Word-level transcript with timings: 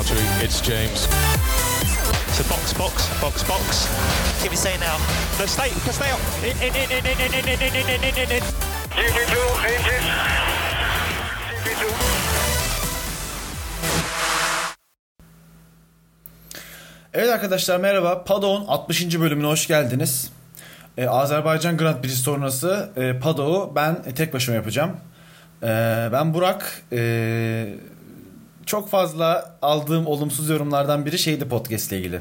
Valtteri. 0.00 0.44
It's 0.44 0.60
James. 0.62 1.00
So 2.36 2.42
box, 2.48 2.72
box, 2.72 3.20
box, 3.20 3.42
box. 3.44 3.88
Can 4.40 4.50
we 4.50 4.56
say 4.56 4.74
now? 4.78 4.96
No, 5.38 5.44
stay, 5.44 5.68
stay 5.92 6.10
up. 6.10 6.20
In, 6.42 6.56
in, 6.66 6.74
in, 6.74 6.90
in, 6.90 7.04
in, 7.04 7.20
in, 7.20 7.44
in, 7.44 7.60
in, 7.60 7.74
in, 7.76 8.04
in, 8.04 8.14
in, 8.16 8.30
in. 8.36 8.42
GP2 8.96 9.36
engine. 9.72 10.06
GP2. 11.64 11.84
Evet 17.14 17.30
arkadaşlar 17.30 17.80
merhaba. 17.80 18.24
Padok'un 18.24 18.64
60. 18.66 19.20
bölümüne 19.20 19.46
hoş 19.46 19.66
geldiniz. 19.66 20.30
Ee, 20.98 21.06
Azerbaycan 21.06 21.76
Grand 21.76 22.02
Prix 22.02 22.14
sonrası 22.14 22.90
e, 22.96 23.18
Padok'u 23.18 23.72
ben 23.76 24.02
tek 24.02 24.34
başıma 24.34 24.56
yapacağım. 24.56 24.96
Ee, 25.62 26.08
ben 26.12 26.34
Burak. 26.34 26.82
Ee, 26.92 27.74
çok 28.70 28.90
fazla 28.90 29.56
aldığım 29.62 30.06
olumsuz 30.06 30.48
yorumlardan 30.48 31.06
biri 31.06 31.18
şeydi 31.18 31.48
podcast 31.48 31.92
ile 31.92 31.98
ilgili. 31.98 32.20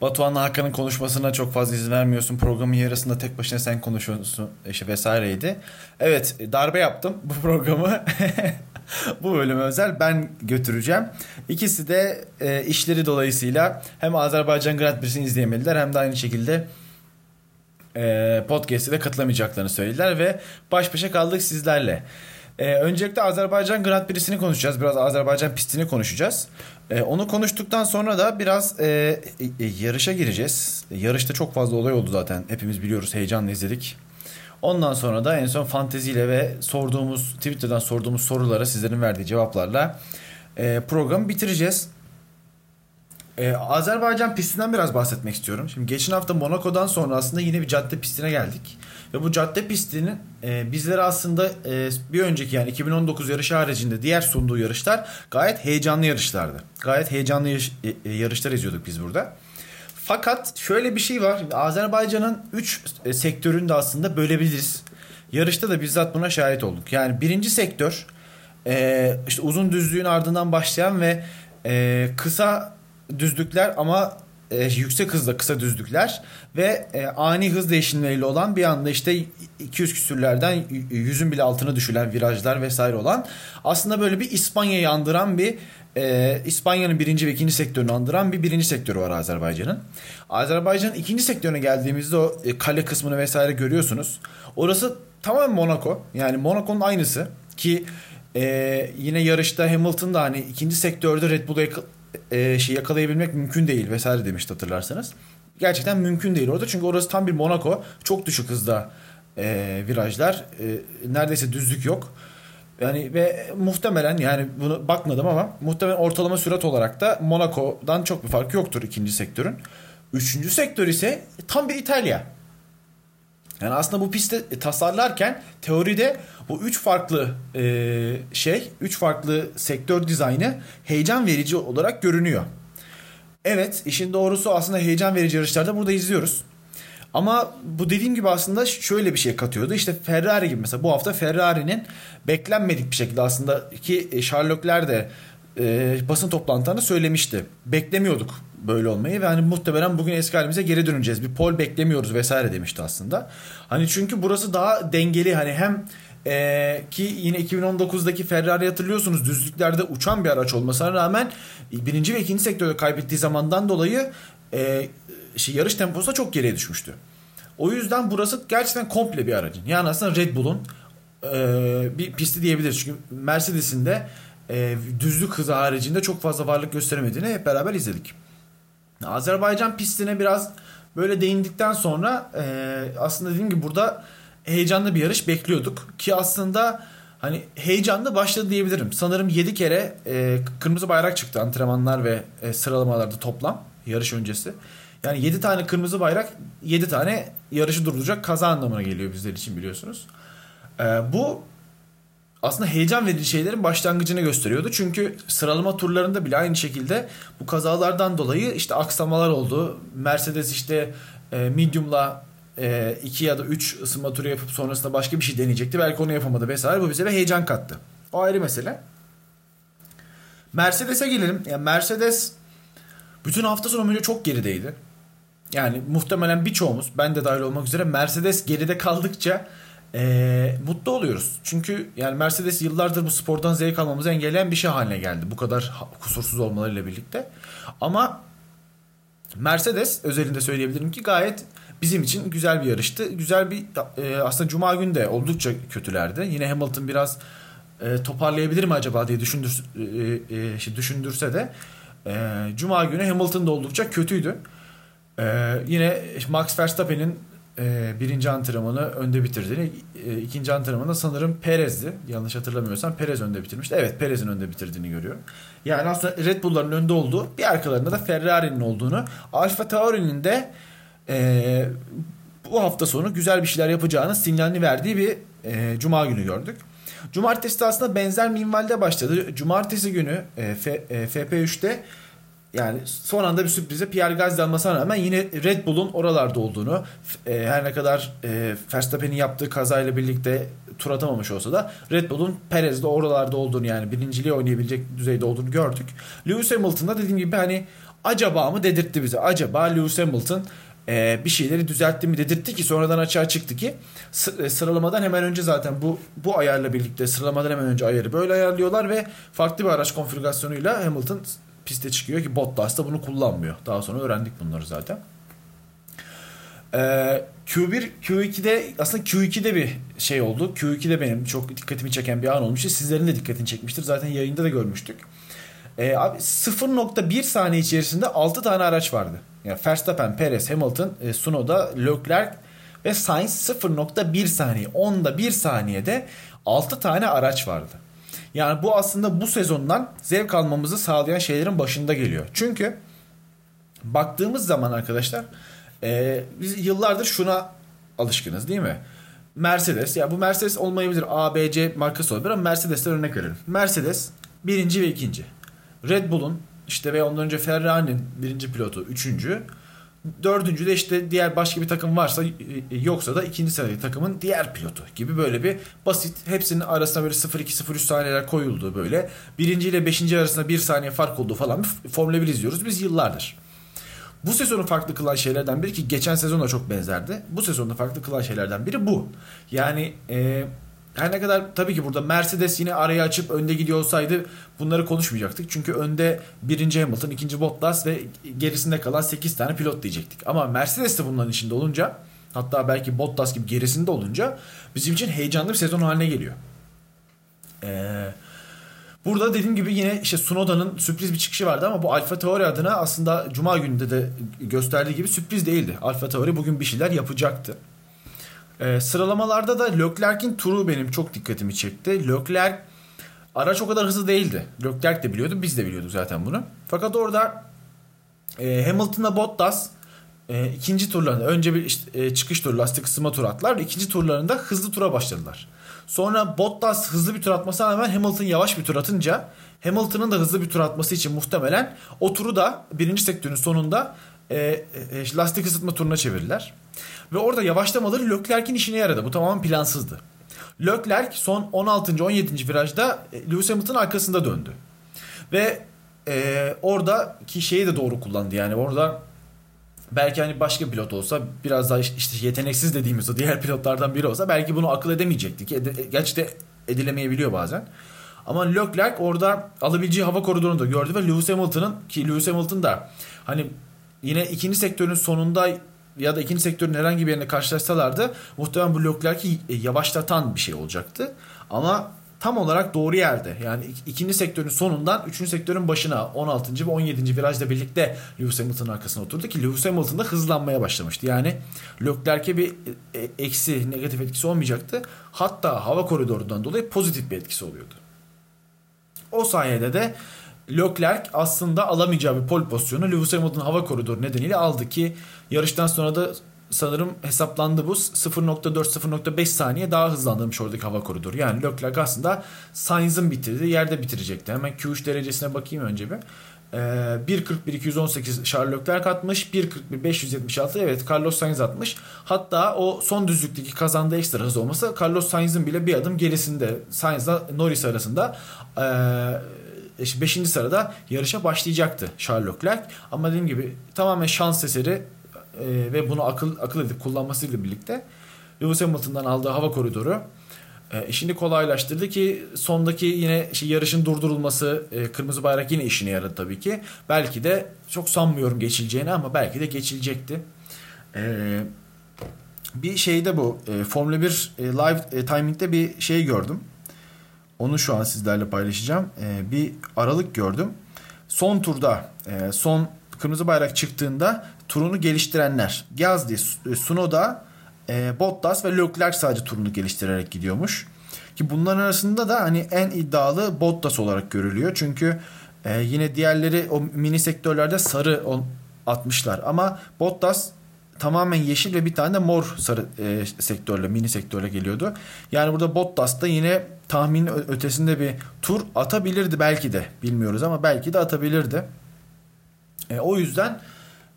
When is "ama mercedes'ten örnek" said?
352.30-353.16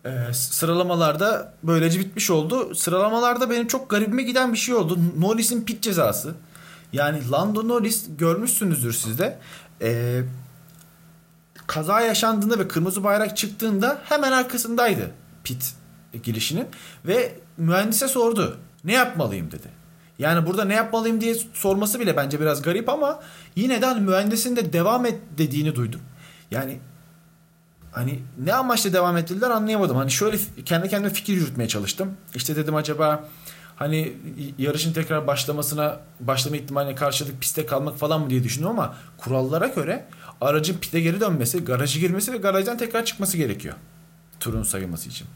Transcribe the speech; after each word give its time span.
e, 0.04 0.32
sıralamalarda 0.32 1.54
böylece 1.62 2.00
bitmiş 2.00 2.30
oldu. 2.30 2.74
Sıralamalarda 2.74 3.50
benim 3.50 3.66
çok 3.66 3.90
garibime 3.90 4.22
giden 4.22 4.52
bir 4.52 4.58
şey 4.58 4.74
oldu. 4.74 4.98
Norris'in 5.18 5.64
pit 5.64 5.82
cezası. 5.82 6.34
Yani 6.92 7.30
Lando 7.30 7.68
Norris 7.68 8.06
görmüşsünüzdür 8.18 8.92
sizde. 8.92 9.38
E, 9.82 10.20
kaza 11.66 12.00
yaşandığında 12.00 12.58
ve 12.58 12.68
kırmızı 12.68 13.04
bayrak 13.04 13.36
çıktığında 13.36 13.98
hemen 14.04 14.32
arkasındaydı 14.32 15.10
pit 15.44 15.74
girişinin 16.22 16.66
ve 17.04 17.32
mühendise 17.56 18.08
sordu. 18.08 18.58
Ne 18.84 18.92
yapmalıyım 18.92 19.52
dedi. 19.52 19.81
Yani 20.22 20.46
burada 20.46 20.64
ne 20.64 20.74
yapmalıyım 20.74 21.20
diye 21.20 21.34
sorması 21.52 22.00
bile 22.00 22.16
bence 22.16 22.40
biraz 22.40 22.62
garip 22.62 22.88
ama 22.88 23.20
yine 23.56 23.82
de 23.82 23.86
hani 23.86 24.00
mühendisin 24.00 24.56
de 24.56 24.72
devam 24.72 25.06
et 25.06 25.20
dediğini 25.38 25.74
duydum. 25.74 26.00
Yani 26.50 26.78
hani 27.92 28.18
ne 28.38 28.54
amaçla 28.54 28.92
devam 28.92 29.16
ettiler 29.16 29.50
anlayamadım. 29.50 29.96
Hani 29.96 30.10
şöyle 30.10 30.36
kendi 30.64 30.88
kendime 30.88 31.12
fikir 31.12 31.34
yürütmeye 31.34 31.68
çalıştım. 31.68 32.16
İşte 32.34 32.56
dedim 32.56 32.74
acaba 32.74 33.24
hani 33.76 34.12
yarışın 34.58 34.92
tekrar 34.92 35.26
başlamasına 35.26 36.00
başlama 36.20 36.56
ihtimaline 36.56 36.94
karşılık 36.94 37.40
piste 37.40 37.66
kalmak 37.66 37.98
falan 37.98 38.20
mı 38.20 38.30
diye 38.30 38.44
düşündüm 38.44 38.68
ama 38.68 38.94
kurallara 39.18 39.66
göre 39.66 40.06
aracın 40.40 40.78
pite 40.78 41.00
geri 41.00 41.20
dönmesi, 41.20 41.64
garaja 41.64 42.00
girmesi 42.00 42.32
ve 42.32 42.36
garajdan 42.36 42.78
tekrar 42.78 43.04
çıkması 43.04 43.36
gerekiyor. 43.36 43.74
Turun 44.40 44.62
sayılması 44.62 45.08
için. 45.08 45.26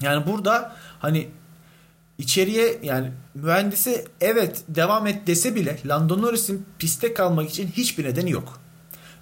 Yani 0.00 0.26
burada 0.26 0.76
hani 0.98 1.28
içeriye 2.18 2.78
yani 2.82 3.10
mühendisi 3.34 4.04
evet 4.20 4.62
devam 4.68 5.06
et 5.06 5.26
dese 5.26 5.54
bile 5.54 5.78
Lando 5.86 6.22
Norris'in 6.22 6.66
piste 6.78 7.14
kalmak 7.14 7.50
için 7.50 7.68
hiçbir 7.68 8.04
nedeni 8.04 8.30
yok. 8.30 8.60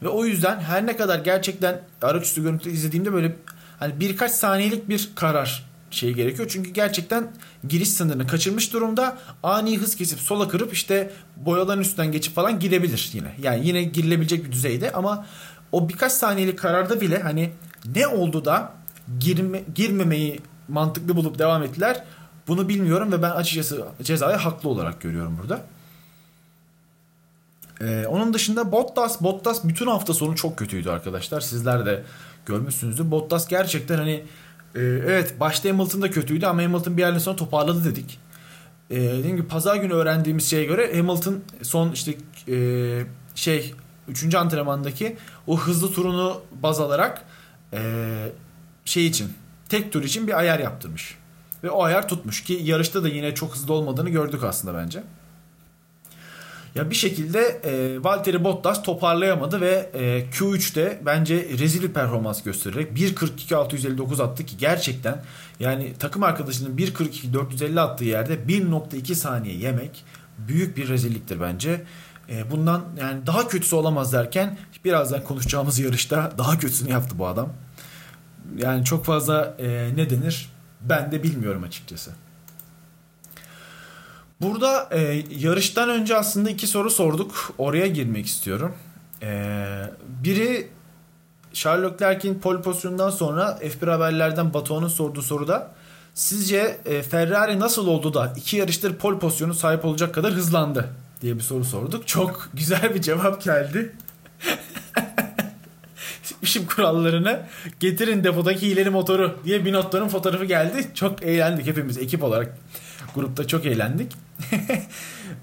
Ve 0.03 0.09
o 0.09 0.25
yüzden 0.25 0.61
her 0.61 0.87
ne 0.87 0.97
kadar 0.97 1.19
gerçekten 1.19 1.83
araçüstü 2.03 2.43
görüntü 2.43 2.71
izlediğimde 2.71 3.13
böyle 3.13 3.37
hani 3.79 4.01
birkaç 4.01 4.33
saniyelik 4.33 4.89
bir 4.89 5.11
karar 5.15 5.65
şey 5.91 6.13
gerekiyor. 6.13 6.49
Çünkü 6.53 6.71
gerçekten 6.71 7.33
giriş 7.69 7.89
sınırını 7.89 8.27
kaçırmış 8.27 8.73
durumda. 8.73 9.19
Ani 9.43 9.79
hız 9.79 9.97
kesip 9.97 10.21
sola 10.21 10.49
kırıp 10.49 10.73
işte 10.73 11.11
boyaların 11.37 11.81
üstünden 11.81 12.13
geçip 12.13 12.35
falan 12.35 12.61
girebilir 12.61 13.11
yine. 13.13 13.35
Yani 13.43 13.67
yine 13.67 13.83
girilebilecek 13.83 14.45
bir 14.45 14.53
düzeyde 14.53 14.93
ama 14.93 15.27
o 15.73 15.89
birkaç 15.89 16.13
saniyelik 16.13 16.59
kararda 16.59 17.01
bile 17.01 17.23
hani 17.23 17.51
ne 17.95 18.07
oldu 18.07 18.45
da 18.45 18.73
girme, 19.21 19.63
girmemeyi 19.75 20.41
mantıklı 20.69 21.17
bulup 21.17 21.39
devam 21.39 21.63
ettiler. 21.63 22.05
Bunu 22.49 22.69
bilmiyorum 22.69 23.13
ve 23.13 23.23
ben 23.23 23.31
açıkçası 23.31 23.85
cezayı 24.03 24.37
haklı 24.37 24.69
olarak 24.69 25.01
görüyorum 25.01 25.39
burada. 25.43 25.65
Ee, 27.81 28.07
onun 28.09 28.35
dışında 28.35 28.73
Bottas, 28.73 29.23
Bottas 29.23 29.65
bütün 29.65 29.87
hafta 29.87 30.15
sonu 30.15 30.37
çok 30.37 30.57
kötüydü 30.57 30.91
arkadaşlar. 30.91 31.41
Sizler 31.41 31.87
de 31.87 32.03
görmüşsünüzdür. 32.47 33.11
Bottas 33.11 33.49
gerçekten 33.49 33.97
hani 33.97 34.25
e, 34.75 34.81
evet 34.81 35.41
başta 35.41 35.69
Hamilton 35.69 36.03
da 36.03 36.11
kötüydü 36.11 36.47
ama 36.47 36.63
Hamilton 36.63 36.97
bir 36.97 37.03
yerden 37.03 37.19
sonra 37.19 37.37
toparladı 37.37 37.85
dedik. 37.85 38.19
E, 38.91 38.97
dediğim 39.01 39.37
gibi 39.37 39.49
pazar 39.49 39.77
günü 39.77 39.93
öğrendiğimiz 39.93 40.51
şeye 40.51 40.65
göre 40.65 40.97
Hamilton 40.97 41.41
son 41.63 41.93
işte 41.93 42.15
e, 42.49 42.57
şey 43.35 43.75
3. 44.09 44.35
antrenmandaki 44.35 45.17
o 45.47 45.59
hızlı 45.59 45.93
turunu 45.93 46.43
baz 46.63 46.81
alarak 46.81 47.25
e, 47.73 48.13
şey 48.85 49.07
için 49.07 49.33
tek 49.69 49.93
tur 49.93 50.03
için 50.03 50.27
bir 50.27 50.39
ayar 50.39 50.59
yaptırmış. 50.59 51.19
Ve 51.65 51.71
o 51.71 51.83
ayar 51.83 52.09
tutmuş 52.09 52.45
ki 52.45 52.61
yarışta 52.63 53.03
da 53.03 53.09
yine 53.09 53.35
çok 53.35 53.55
hızlı 53.55 53.75
olmadığını 53.75 54.11
gördük 54.11 54.45
aslında 54.45 54.79
bence. 54.79 55.03
Ya 56.75 56.91
bir 56.91 56.95
şekilde 56.95 57.41
e, 57.65 58.05
Valtteri 58.05 58.45
Bottas 58.45 58.83
toparlayamadı 58.83 59.61
ve 59.61 59.91
e, 59.95 60.31
Q3'te 60.31 61.01
bence 61.07 61.49
rezil 61.59 61.83
bir 61.83 61.89
performans 61.89 62.43
göstererek 62.43 62.99
1.42.659 62.99 64.23
attı 64.23 64.47
ki 64.47 64.57
gerçekten 64.57 65.25
yani 65.61 65.95
takım 65.99 66.23
arkadaşının 66.23 66.77
1.42.450 66.77 67.81
attığı 67.81 68.05
yerde 68.05 68.35
1.2 68.35 69.15
saniye 69.15 69.55
yemek 69.55 70.05
büyük 70.39 70.77
bir 70.77 70.89
rezilliktir 70.89 71.41
bence. 71.41 71.85
E, 72.29 72.51
bundan 72.51 72.85
yani 73.01 73.27
daha 73.27 73.49
kötüsü 73.49 73.77
olamaz 73.77 74.13
derken 74.13 74.59
birazdan 74.85 75.25
konuşacağımız 75.25 75.79
yarışta 75.79 76.33
daha 76.39 76.59
kötüsünü 76.59 76.91
yaptı 76.91 77.19
bu 77.19 77.27
adam. 77.27 77.49
Yani 78.57 78.85
çok 78.85 79.05
fazla 79.05 79.57
e, 79.59 79.91
ne 79.97 80.11
denir 80.11 80.54
ben 80.89 81.13
de 81.13 81.23
bilmiyorum 81.23 81.63
açıkçası. 81.63 82.11
Burada 84.41 84.89
e, 84.91 85.25
yarıştan 85.31 85.89
önce 85.89 86.17
aslında 86.17 86.51
iki 86.51 86.67
soru 86.67 86.91
sorduk. 86.91 87.55
Oraya 87.59 87.87
girmek 87.87 88.27
istiyorum. 88.27 88.75
E, 89.23 89.57
biri 90.25 90.69
Charles 91.53 91.93
Leclerc'in 91.93 92.39
pole 92.39 92.63
pozisyonundan 92.63 93.11
sonra 93.11 93.59
F1 93.63 93.91
haberlerden 93.91 94.55
Batuhan'ın 94.55 94.89
sorduğu 94.89 95.23
soruda 95.23 95.75
sizce 96.15 96.79
e, 96.87 97.03
Ferrari 97.03 97.61
nasıl 97.61 97.87
oldu 97.87 98.15
da 98.15 98.33
iki 98.37 98.57
yarıştır 98.57 98.95
pole 98.95 99.19
pozisyonu 99.19 99.55
sahip 99.55 99.85
olacak 99.85 100.15
kadar 100.15 100.33
hızlandı 100.33 100.89
diye 101.21 101.37
bir 101.37 101.41
soru 101.41 101.65
sorduk. 101.65 102.09
Çok 102.09 102.49
güzel 102.55 102.95
bir 102.95 103.03
cevap 103.03 103.43
geldi. 103.43 103.97
Sikmişim 106.25 106.67
kurallarını. 106.67 107.41
Getirin 107.81 108.25
depodaki 108.25 108.71
hileli 108.71 108.91
motoru 108.91 109.39
diye 109.45 109.65
bir 109.65 109.73
notların 109.73 110.09
fotoğrafı 110.09 110.45
geldi. 110.45 110.87
Çok 110.95 111.23
eğlendik 111.23 111.67
hepimiz 111.67 111.99
ekip 111.99 112.25
olarak. 112.25 112.59
Grupta 113.15 113.47
çok 113.47 113.67
eğlendik. 113.67 114.13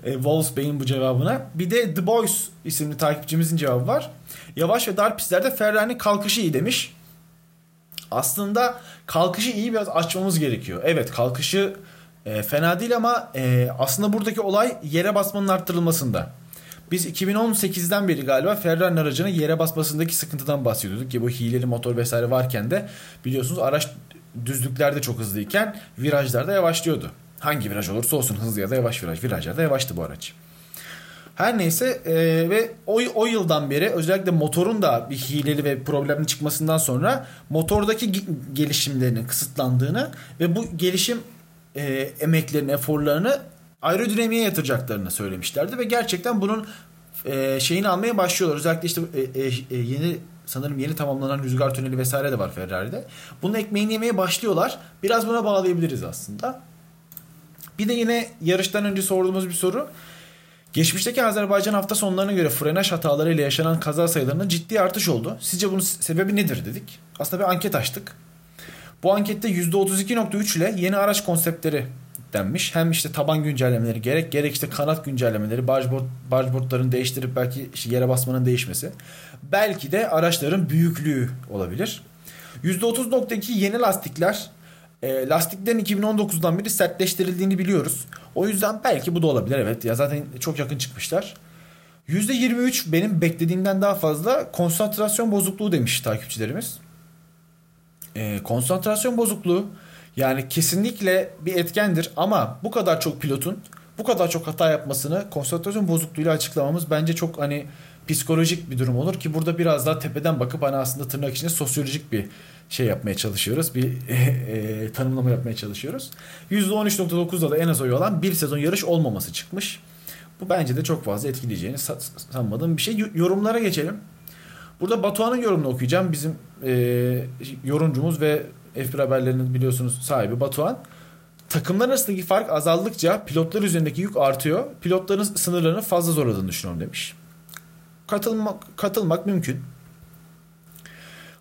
e, 0.03 0.13
Wolves 0.13 0.57
Bey'in 0.57 0.79
bu 0.79 0.85
cevabına. 0.85 1.45
Bir 1.55 1.71
de 1.71 1.93
The 1.93 2.07
Boys 2.07 2.47
isimli 2.65 2.97
takipçimizin 2.97 3.57
cevabı 3.57 3.87
var. 3.87 4.11
Yavaş 4.55 4.87
ve 4.87 4.97
dar 4.97 5.17
pistlerde 5.17 5.55
Ferrari'nin 5.55 5.97
kalkışı 5.97 6.41
iyi 6.41 6.53
demiş. 6.53 6.93
Aslında 8.11 8.81
kalkışı 9.05 9.49
iyi 9.49 9.73
biraz 9.73 9.89
açmamız 9.89 10.39
gerekiyor. 10.39 10.81
Evet 10.85 11.11
kalkışı 11.11 11.75
e, 12.25 12.43
fena 12.43 12.79
değil 12.79 12.95
ama 12.95 13.31
e, 13.35 13.69
aslında 13.79 14.13
buradaki 14.13 14.41
olay 14.41 14.77
yere 14.83 15.15
basmanın 15.15 15.47
arttırılmasında. 15.47 16.40
Biz 16.91 17.05
2018'den 17.05 18.07
beri 18.07 18.21
galiba 18.21 18.55
Ferrari 18.55 18.99
aracının 18.99 19.27
yere 19.27 19.59
basmasındaki 19.59 20.15
sıkıntıdan 20.15 20.65
bahsediyorduk 20.65 21.11
ki 21.11 21.21
bu 21.21 21.29
hileli 21.29 21.65
motor 21.65 21.97
vesaire 21.97 22.29
varken 22.29 22.71
de 22.71 22.89
biliyorsunuz 23.25 23.59
araç 23.59 23.89
düzlüklerde 24.45 25.01
çok 25.01 25.19
hızlıyken 25.19 25.75
virajlarda 25.97 26.53
yavaşlıyordu. 26.53 27.11
Hangi 27.39 27.71
viraj 27.71 27.89
olursa 27.89 28.15
olsun 28.17 28.35
hızlı 28.35 28.61
ya 28.61 28.69
da 28.69 28.75
yavaş 28.75 29.03
viraj. 29.03 29.23
Virajlarda 29.23 29.61
yavaştı 29.61 29.97
bu 29.97 30.03
araç. 30.03 30.33
Her 31.35 31.57
neyse 31.57 32.01
e, 32.05 32.13
ve 32.49 32.71
o, 32.87 33.01
o 33.15 33.25
yıldan 33.25 33.69
beri 33.69 33.89
özellikle 33.89 34.31
motorun 34.31 34.81
da 34.81 35.07
bir 35.09 35.15
hileli 35.15 35.63
ve 35.63 35.83
problemli 35.83 36.27
çıkmasından 36.27 36.77
sonra 36.77 37.27
motordaki 37.49 38.11
gelişimlerinin 38.53 39.25
kısıtlandığını 39.25 40.11
ve 40.39 40.55
bu 40.55 40.77
gelişim 40.77 41.17
e, 41.75 41.83
emeklerini, 42.19 42.71
eforlarını 42.71 43.39
aerodinamiğe 43.81 44.43
yatıracaklarını 44.43 45.11
söylemişlerdi 45.11 45.77
ve 45.77 45.83
gerçekten 45.83 46.41
bunun 46.41 46.67
e, 47.25 47.59
şeyini 47.59 47.87
almaya 47.87 48.17
başlıyorlar. 48.17 48.57
Özellikle 48.57 48.87
işte 48.87 49.01
e, 49.15 49.41
e, 49.41 49.47
e, 49.71 49.77
yeni 49.77 50.17
sanırım 50.45 50.79
yeni 50.79 50.95
tamamlanan 50.95 51.43
rüzgar 51.43 51.73
tüneli 51.73 51.97
vesaire 51.97 52.31
de 52.31 52.39
var 52.39 52.51
Ferrari'de. 52.51 53.05
Bunun 53.41 53.53
ekmeğini 53.53 53.93
yemeye 53.93 54.17
başlıyorlar. 54.17 54.79
Biraz 55.03 55.27
buna 55.27 55.45
bağlayabiliriz 55.45 56.03
aslında. 56.03 56.61
Bir 57.79 57.87
de 57.87 57.93
yine 57.93 58.29
yarıştan 58.41 58.85
önce 58.85 59.01
sorduğumuz 59.01 59.47
bir 59.47 59.53
soru. 59.53 59.87
Geçmişteki 60.73 61.23
Azerbaycan 61.23 61.73
hafta 61.73 61.95
sonlarına 61.95 62.31
göre 62.31 62.49
frenaj 62.49 62.91
hatalarıyla 62.91 63.43
yaşanan 63.43 63.79
kaza 63.79 64.07
sayılarında 64.07 64.49
ciddi 64.49 64.81
artış 64.81 65.09
oldu. 65.09 65.37
Sizce 65.41 65.71
bunun 65.71 65.79
sebebi 65.79 66.35
nedir 66.35 66.65
dedik. 66.65 66.99
Aslında 67.19 67.43
bir 67.43 67.49
anket 67.49 67.75
açtık. 67.75 68.15
Bu 69.03 69.13
ankette 69.13 69.49
%32.3 69.49 70.57
ile 70.57 70.75
yeni 70.77 70.97
araç 70.97 71.25
konseptleri 71.25 71.87
denmiş. 72.33 72.75
Hem 72.75 72.91
işte 72.91 73.11
taban 73.11 73.43
güncellemeleri 73.43 74.01
gerek 74.01 74.31
gerek 74.31 74.53
işte 74.53 74.69
kanat 74.69 75.05
güncellemeleri, 75.05 75.67
bargeboard, 75.67 76.03
bargeboardların 76.31 76.91
değiştirip 76.91 77.35
belki 77.35 77.69
işte 77.73 77.95
yere 77.95 78.09
basmanın 78.09 78.45
değişmesi. 78.45 78.91
Belki 79.43 79.91
de 79.91 80.09
araçların 80.09 80.69
büyüklüğü 80.69 81.29
olabilir. 81.49 82.03
%30.2 82.63 83.51
yeni 83.51 83.79
lastikler 83.79 84.49
e, 85.03 85.27
lastiklerin 85.27 85.79
2019'dan 85.79 86.59
beri 86.59 86.69
sertleştirildiğini 86.69 87.59
biliyoruz. 87.59 88.05
O 88.35 88.47
yüzden 88.47 88.81
belki 88.83 89.15
bu 89.15 89.21
da 89.21 89.27
olabilir 89.27 89.57
evet. 89.57 89.85
Ya 89.85 89.95
zaten 89.95 90.23
çok 90.39 90.59
yakın 90.59 90.77
çıkmışlar. 90.77 91.33
%23 92.09 92.91
benim 92.91 93.21
beklediğimden 93.21 93.81
daha 93.81 93.95
fazla 93.95 94.51
konsantrasyon 94.51 95.31
bozukluğu 95.31 95.71
demiş 95.71 96.01
takipçilerimiz. 96.01 96.77
E, 98.15 98.43
konsantrasyon 98.43 99.17
bozukluğu 99.17 99.65
Yani 100.15 100.49
kesinlikle 100.49 101.33
bir 101.41 101.55
etkendir 101.55 102.11
ama 102.17 102.59
bu 102.63 102.71
kadar 102.71 103.01
çok 103.01 103.21
pilotun 103.21 103.57
bu 103.97 104.03
kadar 104.03 104.29
çok 104.29 104.47
hata 104.47 104.69
yapmasını 104.69 105.29
konsantrasyon 105.29 105.87
bozukluğuyla 105.87 106.31
açıklamamız 106.31 106.91
bence 106.91 107.15
çok 107.15 107.39
hani 107.39 107.65
psikolojik 108.07 108.69
bir 108.71 108.79
durum 108.79 108.97
olur 108.97 109.13
ki 109.13 109.33
burada 109.33 109.57
biraz 109.57 109.85
daha 109.85 109.99
tepeden 109.99 110.39
bakıp 110.39 110.61
hani 110.61 110.75
aslında 110.75 111.07
tırnak 111.07 111.35
içinde 111.35 111.49
sosyolojik 111.49 112.11
bir 112.11 112.25
şey 112.69 112.85
yapmaya 112.85 113.15
çalışıyoruz. 113.15 113.75
Bir 113.75 113.85
e, 114.09 114.13
e, 114.15 114.91
tanımlama 114.91 115.29
yapmaya 115.29 115.55
çalışıyoruz. 115.55 116.11
%13.9'da 116.51 117.51
da 117.51 117.57
en 117.57 117.67
az 117.67 117.81
oy 117.81 117.93
olan 117.93 118.21
bir 118.21 118.33
sezon 118.33 118.57
yarış 118.57 118.83
olmaması 118.83 119.33
çıkmış. 119.33 119.79
Bu 120.41 120.49
bence 120.49 120.77
de 120.77 120.83
çok 120.83 121.05
fazla 121.05 121.29
etkileyeceğini 121.29 121.77
sanmadığım 122.31 122.77
bir 122.77 122.81
şey. 122.81 122.97
Yorumlara 123.15 123.59
geçelim. 123.59 123.97
Burada 124.79 125.03
Batuhan'ın 125.03 125.41
yorumunu 125.41 125.67
okuyacağım. 125.67 126.11
Bizim 126.11 126.35
e, 126.63 127.25
yorumcumuz 127.63 128.21
ve 128.21 128.43
F1 128.75 128.97
haberlerinin 128.97 129.53
biliyorsunuz 129.53 130.01
sahibi 130.01 130.39
Batuhan. 130.39 130.79
Takımlar 131.49 131.89
arasındaki 131.89 132.23
fark 132.23 132.49
azaldıkça 132.49 133.25
pilotlar 133.25 133.61
üzerindeki 133.61 134.01
yük 134.01 134.17
artıyor. 134.17 134.65
Pilotların 134.81 135.23
sınırlarını 135.23 135.81
fazla 135.81 136.11
zorladığını 136.11 136.47
düşünüyorum 136.47 136.81
demiş. 136.81 137.15
Katılmak, 138.07 138.77
katılmak 138.77 139.25
mümkün. 139.25 139.61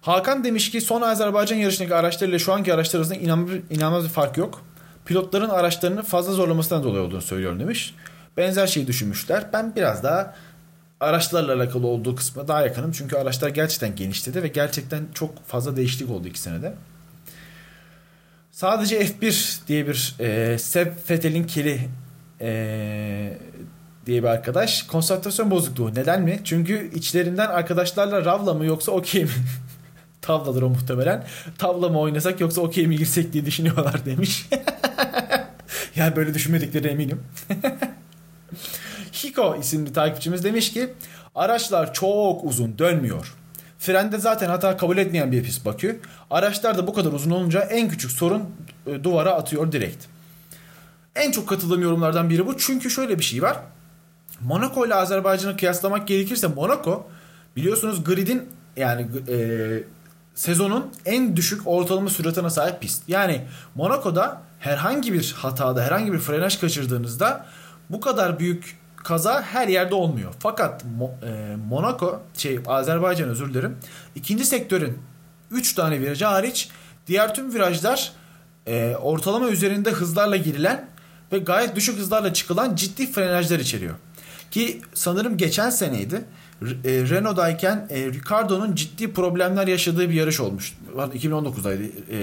Hakan 0.00 0.44
demiş 0.44 0.70
ki 0.70 0.80
son 0.80 1.02
Azerbaycan 1.02 1.56
yarışındaki 1.56 1.94
araçlarıyla 1.94 2.38
şu 2.38 2.52
anki 2.52 2.74
araçlar 2.74 3.00
arasında 3.00 3.18
inanılmaz, 3.18 3.54
inanılmaz 3.70 4.04
bir 4.04 4.08
fark 4.08 4.36
yok. 4.36 4.62
Pilotların 5.04 5.48
araçlarını 5.48 6.02
fazla 6.02 6.32
zorlamasından 6.32 6.84
dolayı 6.84 7.02
olduğunu 7.02 7.22
söylüyorum 7.22 7.60
demiş. 7.60 7.94
Benzer 8.36 8.66
şeyi 8.66 8.86
düşünmüşler. 8.86 9.46
Ben 9.52 9.76
biraz 9.76 10.02
daha 10.02 10.34
araçlarla 11.00 11.54
alakalı 11.54 11.86
olduğu 11.86 12.14
kısmına 12.14 12.48
daha 12.48 12.62
yakınım. 12.62 12.92
Çünkü 12.92 13.16
araçlar 13.16 13.48
gerçekten 13.48 13.96
genişledi 13.96 14.42
ve 14.42 14.48
gerçekten 14.48 15.02
çok 15.14 15.46
fazla 15.46 15.76
değişiklik 15.76 16.10
oldu 16.10 16.28
iki 16.28 16.40
senede. 16.40 16.74
Sadece 18.60 19.00
F1 19.00 19.58
diye 19.68 19.86
bir 19.86 20.14
e, 20.20 20.58
Seb 20.58 20.86
Fetel'in 21.04 21.44
kili 21.44 21.88
e, 22.40 23.38
diye 24.06 24.22
bir 24.22 24.28
arkadaş. 24.28 24.82
Konsantrasyon 24.82 25.50
bozukluğu. 25.50 25.94
Neden 25.94 26.22
mi? 26.22 26.40
Çünkü 26.44 26.90
içlerinden 26.94 27.46
arkadaşlarla 27.46 28.24
ravla 28.24 28.54
mı 28.54 28.66
yoksa 28.66 28.92
okey 28.92 29.24
mi? 29.24 29.30
Tavladır 30.22 30.62
o 30.62 30.68
muhtemelen. 30.68 31.26
Tavla 31.58 31.88
mı 31.88 31.98
oynasak 32.00 32.40
yoksa 32.40 32.60
okey 32.60 32.86
mi 32.86 32.96
girsek 32.96 33.32
diye 33.32 33.46
düşünüyorlar 33.46 34.04
demiş. 34.06 34.48
yani 35.96 36.16
böyle 36.16 36.34
düşünmedikleri 36.34 36.88
eminim. 36.88 37.22
Hiko 39.24 39.56
isimli 39.60 39.92
takipçimiz 39.92 40.44
demiş 40.44 40.72
ki 40.72 40.88
araçlar 41.34 41.94
çok 41.94 42.44
uzun 42.44 42.78
dönmüyor. 42.78 43.34
Frende 43.80 44.18
zaten 44.18 44.48
hata 44.48 44.76
kabul 44.76 44.98
etmeyen 44.98 45.32
bir 45.32 45.42
pist 45.42 45.64
Bakü. 45.64 46.00
Araçlar 46.30 46.78
da 46.78 46.86
bu 46.86 46.94
kadar 46.94 47.12
uzun 47.12 47.30
olunca 47.30 47.60
en 47.60 47.88
küçük 47.88 48.10
sorun 48.10 48.42
e, 48.86 49.04
duvara 49.04 49.30
atıyor 49.30 49.72
direkt. 49.72 50.04
En 51.16 51.30
çok 51.30 51.48
katıldığım 51.48 51.82
yorumlardan 51.82 52.30
biri 52.30 52.46
bu. 52.46 52.58
Çünkü 52.58 52.90
şöyle 52.90 53.18
bir 53.18 53.24
şey 53.24 53.42
var. 53.42 53.56
Monaco 54.40 54.86
ile 54.86 54.94
Azerbaycan'ı 54.94 55.56
kıyaslamak 55.56 56.08
gerekirse 56.08 56.46
Monaco 56.46 57.08
biliyorsunuz 57.56 58.04
gridin 58.04 58.48
yani 58.76 59.06
e, 59.28 59.36
sezonun 60.34 60.92
en 61.04 61.36
düşük 61.36 61.62
ortalama 61.66 62.10
süratine 62.10 62.50
sahip 62.50 62.80
pist. 62.80 63.02
Yani 63.08 63.42
Monaco'da 63.74 64.42
herhangi 64.58 65.12
bir 65.12 65.34
hatada, 65.38 65.82
herhangi 65.82 66.12
bir 66.12 66.18
frenaj 66.18 66.60
kaçırdığınızda 66.60 67.46
bu 67.90 68.00
kadar 68.00 68.38
büyük 68.38 68.79
kaza 69.04 69.42
her 69.42 69.68
yerde 69.68 69.94
olmuyor. 69.94 70.34
Fakat 70.38 70.84
e, 70.84 71.56
Monaco, 71.68 72.20
şey 72.36 72.60
Azerbaycan 72.66 73.28
özür 73.28 73.54
dilerim. 73.54 73.76
ikinci 74.14 74.44
sektörün 74.44 74.98
3 75.50 75.74
tane 75.74 76.00
virajı 76.00 76.24
hariç 76.24 76.68
diğer 77.06 77.34
tüm 77.34 77.54
virajlar 77.54 78.12
e, 78.66 78.96
ortalama 78.96 79.48
üzerinde 79.48 79.90
hızlarla 79.90 80.36
girilen 80.36 80.88
ve 81.32 81.38
gayet 81.38 81.76
düşük 81.76 81.98
hızlarla 81.98 82.34
çıkılan 82.34 82.76
ciddi 82.76 83.12
frenajlar 83.12 83.58
içeriyor. 83.58 83.94
Ki 84.50 84.82
sanırım 84.94 85.36
geçen 85.36 85.70
seneydi. 85.70 86.24
E, 86.62 86.90
Renault'dayken 87.08 87.86
e, 87.90 88.12
Ricardo'nun 88.12 88.74
ciddi 88.74 89.12
problemler 89.12 89.66
yaşadığı 89.66 90.08
bir 90.08 90.14
yarış 90.14 90.40
olmuş. 90.40 90.74
2019'daydı. 90.96 91.82
E, 92.10 92.18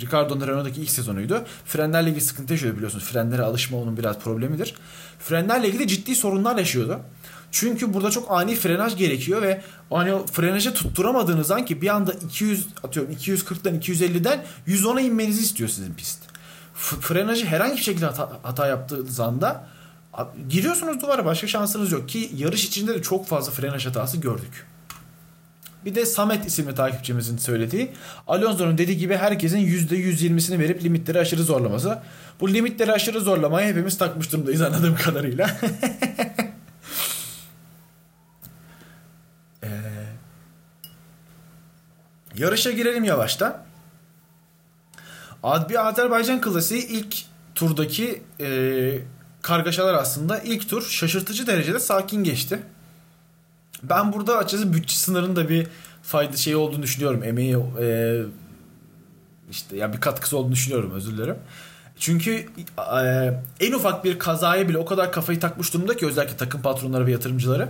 Ricardo'nun 0.00 0.46
Renault'daki 0.46 0.80
ilk 0.80 0.90
sezonuydu. 0.90 1.44
Frenlerle 1.64 2.08
ilgili 2.08 2.24
sıkıntı 2.24 2.52
yaşıyordu 2.52 2.76
biliyorsunuz. 2.76 3.04
Frenlere 3.04 3.42
alışma 3.42 3.78
onun 3.78 3.96
biraz 3.96 4.18
problemidir. 4.18 4.74
Frenlerle 5.18 5.68
ilgili 5.68 5.88
ciddi 5.88 6.16
sorunlar 6.16 6.56
yaşıyordu. 6.56 7.00
Çünkü 7.50 7.94
burada 7.94 8.10
çok 8.10 8.30
ani 8.30 8.54
frenaj 8.54 8.96
gerekiyor 8.96 9.42
ve 9.42 9.62
hani 9.90 10.14
o 10.14 10.26
frenajı 10.26 10.74
tutturamadığınız 10.74 11.50
an 11.50 11.64
ki 11.64 11.82
bir 11.82 11.88
anda 11.88 12.12
200 12.12 12.66
atıyorum 12.84 13.12
240'dan 13.12 13.80
250'den 13.80 14.44
110'a 14.68 15.00
inmenizi 15.00 15.42
istiyor 15.42 15.68
sizin 15.70 15.94
pist. 15.94 16.18
Frenajı 16.74 17.46
herhangi 17.46 17.76
bir 17.76 17.82
şekilde 17.82 18.06
hata, 18.06 18.30
hata 18.42 18.66
yaptığı 18.66 19.24
anda 19.24 19.66
Giriyorsunuz 20.48 21.00
duvara 21.00 21.24
başka 21.24 21.46
şansınız 21.46 21.92
yok 21.92 22.08
ki 22.08 22.30
yarış 22.36 22.64
içinde 22.64 22.94
de 22.94 23.02
çok 23.02 23.26
fazla 23.26 23.52
frenaj 23.52 23.86
hatası 23.86 24.16
gördük. 24.16 24.66
Bir 25.84 25.94
de 25.94 26.06
Samet 26.06 26.46
isimli 26.46 26.74
takipçimizin 26.74 27.36
söylediği 27.36 27.92
Alonso'nun 28.26 28.78
dediği 28.78 28.98
gibi 28.98 29.16
herkesin 29.16 29.58
%120'sini 29.58 30.58
verip 30.58 30.84
limitleri 30.84 31.18
aşırı 31.18 31.42
zorlaması. 31.42 31.98
Bu 32.40 32.54
limitleri 32.54 32.92
aşırı 32.92 33.20
zorlamaya 33.20 33.68
hepimiz 33.68 33.98
takmış 33.98 34.32
durumdayız 34.32 34.62
anladığım 34.62 34.96
kadarıyla. 34.96 35.50
ee, 39.62 39.68
yarışa 42.36 42.70
girelim 42.70 43.04
yavaştan. 43.04 43.64
Adbi 45.42 45.78
Azerbaycan 45.78 46.40
klasiği 46.40 46.86
ilk 46.86 47.16
turdaki 47.54 48.22
e, 48.40 48.98
kargaşalar 49.48 49.94
aslında 49.94 50.38
ilk 50.38 50.68
tur 50.68 50.82
şaşırtıcı 50.82 51.46
derecede 51.46 51.80
sakin 51.80 52.24
geçti. 52.24 52.58
Ben 53.82 54.12
burada 54.12 54.38
açıkçası 54.38 54.72
bütçe 54.74 54.96
sınırında 54.96 55.48
bir 55.48 55.66
fayda 56.02 56.36
şey 56.36 56.56
olduğunu 56.56 56.82
düşünüyorum. 56.82 57.24
Emeği 57.24 57.56
e, 57.80 58.18
işte 59.50 59.76
ya 59.76 59.92
bir 59.92 60.00
katkısı 60.00 60.36
olduğunu 60.36 60.52
düşünüyorum 60.52 60.90
özür 60.94 61.12
dilerim. 61.12 61.36
Çünkü 61.98 62.46
e, 63.02 63.34
en 63.60 63.72
ufak 63.72 64.04
bir 64.04 64.18
kazaya 64.18 64.68
bile 64.68 64.78
o 64.78 64.84
kadar 64.84 65.12
kafayı 65.12 65.40
takmış 65.40 65.74
durumda 65.74 65.96
ki 65.96 66.06
özellikle 66.06 66.36
takım 66.36 66.62
patronları 66.62 67.06
ve 67.06 67.12
yatırımcıları. 67.12 67.68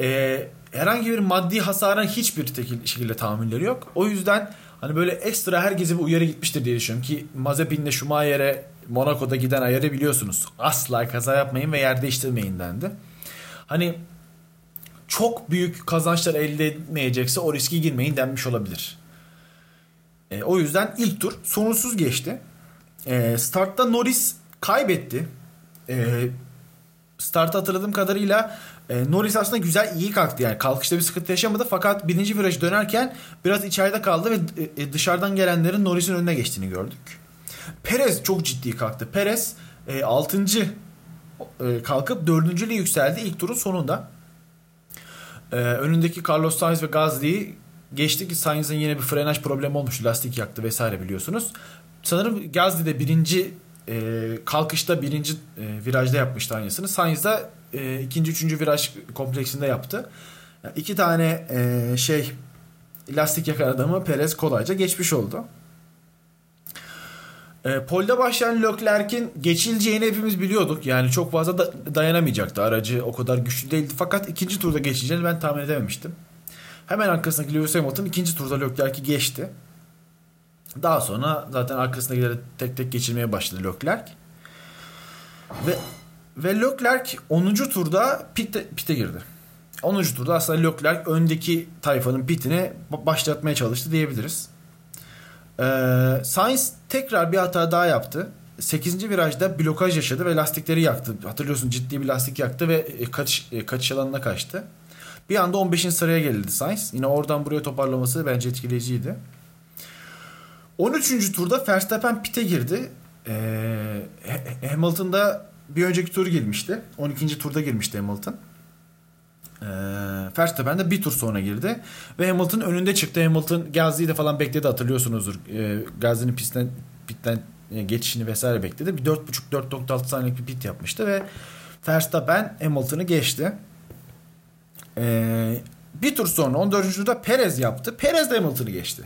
E, 0.00 0.48
herhangi 0.72 1.10
bir 1.10 1.18
maddi 1.18 1.60
hasarın 1.60 2.06
hiçbir 2.06 2.46
şekilde 2.84 3.14
tahammülleri 3.14 3.64
yok. 3.64 3.92
O 3.94 4.06
yüzden 4.06 4.54
hani 4.80 4.96
böyle 4.96 5.12
ekstra 5.12 5.62
herkese 5.62 5.98
bir 5.98 6.02
uyarı 6.02 6.24
gitmiştir 6.24 6.64
diye 6.64 6.76
düşünüyorum 6.76 7.08
ki 7.08 7.26
Mazepin'le 7.34 7.90
Schumacher'e 7.90 8.73
Monaco'da 8.88 9.36
giden 9.36 9.62
ayarı 9.62 9.92
biliyorsunuz. 9.92 10.46
Asla 10.58 11.08
kaza 11.08 11.36
yapmayın 11.36 11.72
ve 11.72 11.78
yer 11.78 12.02
değiştirmeyin 12.02 12.58
dendi. 12.58 12.90
Hani 13.66 13.98
çok 15.08 15.50
büyük 15.50 15.86
kazançlar 15.86 16.34
elde 16.34 16.66
etmeyecekse 16.66 17.40
o 17.40 17.54
riski 17.54 17.80
girmeyin 17.80 18.16
denmiş 18.16 18.46
olabilir. 18.46 18.98
E, 20.30 20.42
o 20.42 20.58
yüzden 20.58 20.94
ilk 20.98 21.20
tur 21.20 21.32
sorunsuz 21.44 21.96
geçti. 21.96 22.40
E, 23.06 23.38
startta 23.38 23.84
Norris 23.84 24.36
kaybetti. 24.60 25.28
E, 25.88 26.26
startta 27.18 27.58
hatırladığım 27.58 27.92
kadarıyla 27.92 28.58
e, 28.88 29.10
Norris 29.10 29.36
aslında 29.36 29.56
güzel 29.56 29.96
iyi 29.96 30.10
kalktı 30.10 30.42
yani 30.42 30.58
kalkışta 30.58 30.96
bir 30.96 31.00
sıkıntı 31.00 31.32
yaşamadı 31.32 31.66
fakat 31.70 32.08
birinci 32.08 32.38
viraj 32.38 32.60
dönerken 32.60 33.16
biraz 33.44 33.64
içeride 33.64 34.02
kaldı 34.02 34.30
ve 34.30 34.38
e, 34.82 34.92
dışarıdan 34.92 35.36
gelenlerin 35.36 35.84
Norris'in 35.84 36.14
önüne 36.14 36.34
geçtiğini 36.34 36.68
gördük. 36.68 37.23
Perez 37.82 38.22
çok 38.22 38.44
ciddi 38.44 38.76
kalktı. 38.76 39.08
Perez 39.12 39.54
e, 39.88 40.04
6. 40.04 40.44
E, 41.60 41.82
kalkıp 41.82 42.26
4. 42.26 42.72
yükseldi 42.72 43.20
ilk 43.20 43.38
turun 43.38 43.54
sonunda. 43.54 44.10
E, 45.52 45.56
önündeki 45.56 46.22
Carlos 46.28 46.58
Sainz 46.58 46.82
ve 46.82 46.86
Gasly'yi 46.86 47.54
geçti 47.94 48.28
ki 48.28 48.34
Sainz'ın 48.34 48.74
yine 48.74 48.96
bir 48.96 49.02
frenaj 49.02 49.40
problemi 49.40 49.76
olmuştu. 49.76 50.04
Lastik 50.04 50.38
yaktı 50.38 50.62
vesaire 50.62 51.00
biliyorsunuz. 51.02 51.52
Sanırım 52.02 52.52
Gasly 52.52 52.86
de 52.86 52.98
birinci 52.98 53.54
e, 53.88 54.22
kalkışta 54.44 55.02
birinci 55.02 55.32
e, 55.32 55.36
virajda 55.86 56.16
yapmıştı 56.16 56.54
aynısını. 56.54 56.88
Sainz 56.88 57.24
de 57.24 57.50
e, 57.72 58.00
ikinci, 58.00 58.30
üçüncü 58.30 58.60
viraj 58.60 58.90
kompleksinde 59.14 59.66
yaptı. 59.66 60.10
Yani 60.64 60.72
iki 60.76 60.96
tane 60.96 61.46
e, 61.50 61.96
şey 61.96 62.32
lastik 63.16 63.48
yakan 63.48 63.68
adamı 63.68 64.04
Perez 64.04 64.36
kolayca 64.36 64.74
geçmiş 64.74 65.12
oldu. 65.12 65.44
E, 67.64 67.86
polde 67.86 68.18
başlayan 68.18 68.62
Leclerc'in 68.62 69.32
geçileceğini 69.40 70.06
hepimiz 70.06 70.40
biliyorduk. 70.40 70.86
Yani 70.86 71.10
çok 71.10 71.32
fazla 71.32 71.58
da 71.58 71.94
dayanamayacaktı. 71.94 72.62
Aracı 72.62 73.04
o 73.04 73.12
kadar 73.12 73.38
güçlü 73.38 73.70
değildi. 73.70 73.94
Fakat 73.96 74.28
ikinci 74.28 74.58
turda 74.58 74.78
geçeceğini 74.78 75.24
ben 75.24 75.40
tahmin 75.40 75.62
edememiştim. 75.62 76.14
Hemen 76.86 77.08
arkasındaki 77.08 77.54
Lewis 77.54 77.74
Hamilton 77.74 78.04
ikinci 78.04 78.36
turda 78.36 78.54
Leclerc'i 78.54 79.02
geçti. 79.02 79.50
Daha 80.82 81.00
sonra 81.00 81.48
zaten 81.52 81.76
arkasındakileri 81.76 82.34
tek 82.58 82.76
tek 82.76 82.92
geçirmeye 82.92 83.32
başladı 83.32 83.62
Leclerc. 83.64 84.12
Ve 85.66 85.76
ve 86.36 86.60
Leclerc 86.60 87.16
10. 87.28 87.54
turda 87.54 88.26
pite, 88.34 88.68
pite 88.76 88.94
girdi. 88.94 89.18
10. 89.82 90.02
turda 90.02 90.34
aslında 90.34 90.68
Leclerc 90.68 91.10
öndeki 91.10 91.68
tayfanın 91.82 92.26
pitini 92.26 92.72
başlatmaya 92.90 93.54
çalıştı 93.54 93.92
diyebiliriz. 93.92 94.53
Ee, 95.60 96.24
Sainz 96.24 96.72
tekrar 96.88 97.32
bir 97.32 97.38
hata 97.38 97.70
daha 97.70 97.86
yaptı. 97.86 98.28
8. 98.60 99.10
virajda 99.10 99.58
blokaj 99.58 99.96
yaşadı 99.96 100.26
ve 100.26 100.36
lastikleri 100.36 100.80
yaktı. 100.80 101.14
Hatırlıyorsun 101.24 101.70
ciddi 101.70 102.00
bir 102.00 102.06
lastik 102.06 102.38
yaktı 102.38 102.68
ve 102.68 102.74
e, 102.74 103.10
kaçış, 103.10 103.48
e, 103.52 103.66
kaçış 103.66 103.92
alanına 103.92 104.20
kaçtı. 104.20 104.64
Bir 105.30 105.36
anda 105.36 105.58
15. 105.58 105.94
sıraya 105.94 106.20
geldi 106.20 106.52
Sainz. 106.52 106.90
Yine 106.94 107.06
oradan 107.06 107.46
buraya 107.46 107.62
toparlaması 107.62 108.26
bence 108.26 108.48
etkileyiciydi. 108.48 109.16
13. 110.78 111.32
turda 111.32 111.64
Verstappen 111.68 112.22
pite 112.22 112.42
girdi. 112.42 112.90
Ee, 113.26 114.02
Hamilton'da 114.70 115.46
bir 115.68 115.84
önceki 115.84 116.12
tur 116.12 116.26
girmişti. 116.26 116.80
12. 116.98 117.38
turda 117.38 117.60
girmişti 117.60 117.98
Hamilton. 117.98 118.36
Ee, 119.62 119.66
Verstappen 120.38 120.78
de 120.78 120.90
bir 120.90 121.02
tur 121.02 121.12
sonra 121.12 121.40
girdi. 121.40 121.80
Ve 122.18 122.28
Hamilton 122.28 122.60
önünde 122.60 122.94
çıktı. 122.94 123.22
Hamilton 123.22 123.72
Gazli'yi 123.72 124.08
de 124.08 124.14
falan 124.14 124.40
bekledi 124.40 124.66
hatırlıyorsunuzdur. 124.66 125.34
Ee, 125.34 125.84
Gazli'nin 126.00 126.36
pistten, 126.36 126.68
pitten 127.06 127.38
e, 127.70 127.82
geçişini 127.82 128.26
vesaire 128.26 128.62
bekledi. 128.62 128.96
Bir 128.96 129.04
4.5-4.6 129.04 130.04
saniyelik 130.04 130.38
bir 130.38 130.44
pit 130.44 130.64
yapmıştı 130.64 131.06
ve 131.06 131.22
Verstappen 131.88 132.56
Hamilton'ı 132.62 133.02
geçti. 133.02 133.52
Ee, 134.98 135.60
bir 135.94 136.16
tur 136.16 136.26
sonra 136.26 136.58
14. 136.58 136.94
turda 136.94 137.22
Perez 137.22 137.58
yaptı. 137.58 137.96
Perez 137.96 138.30
de 138.30 138.38
Hamilton'ı 138.38 138.70
geçti. 138.70 139.02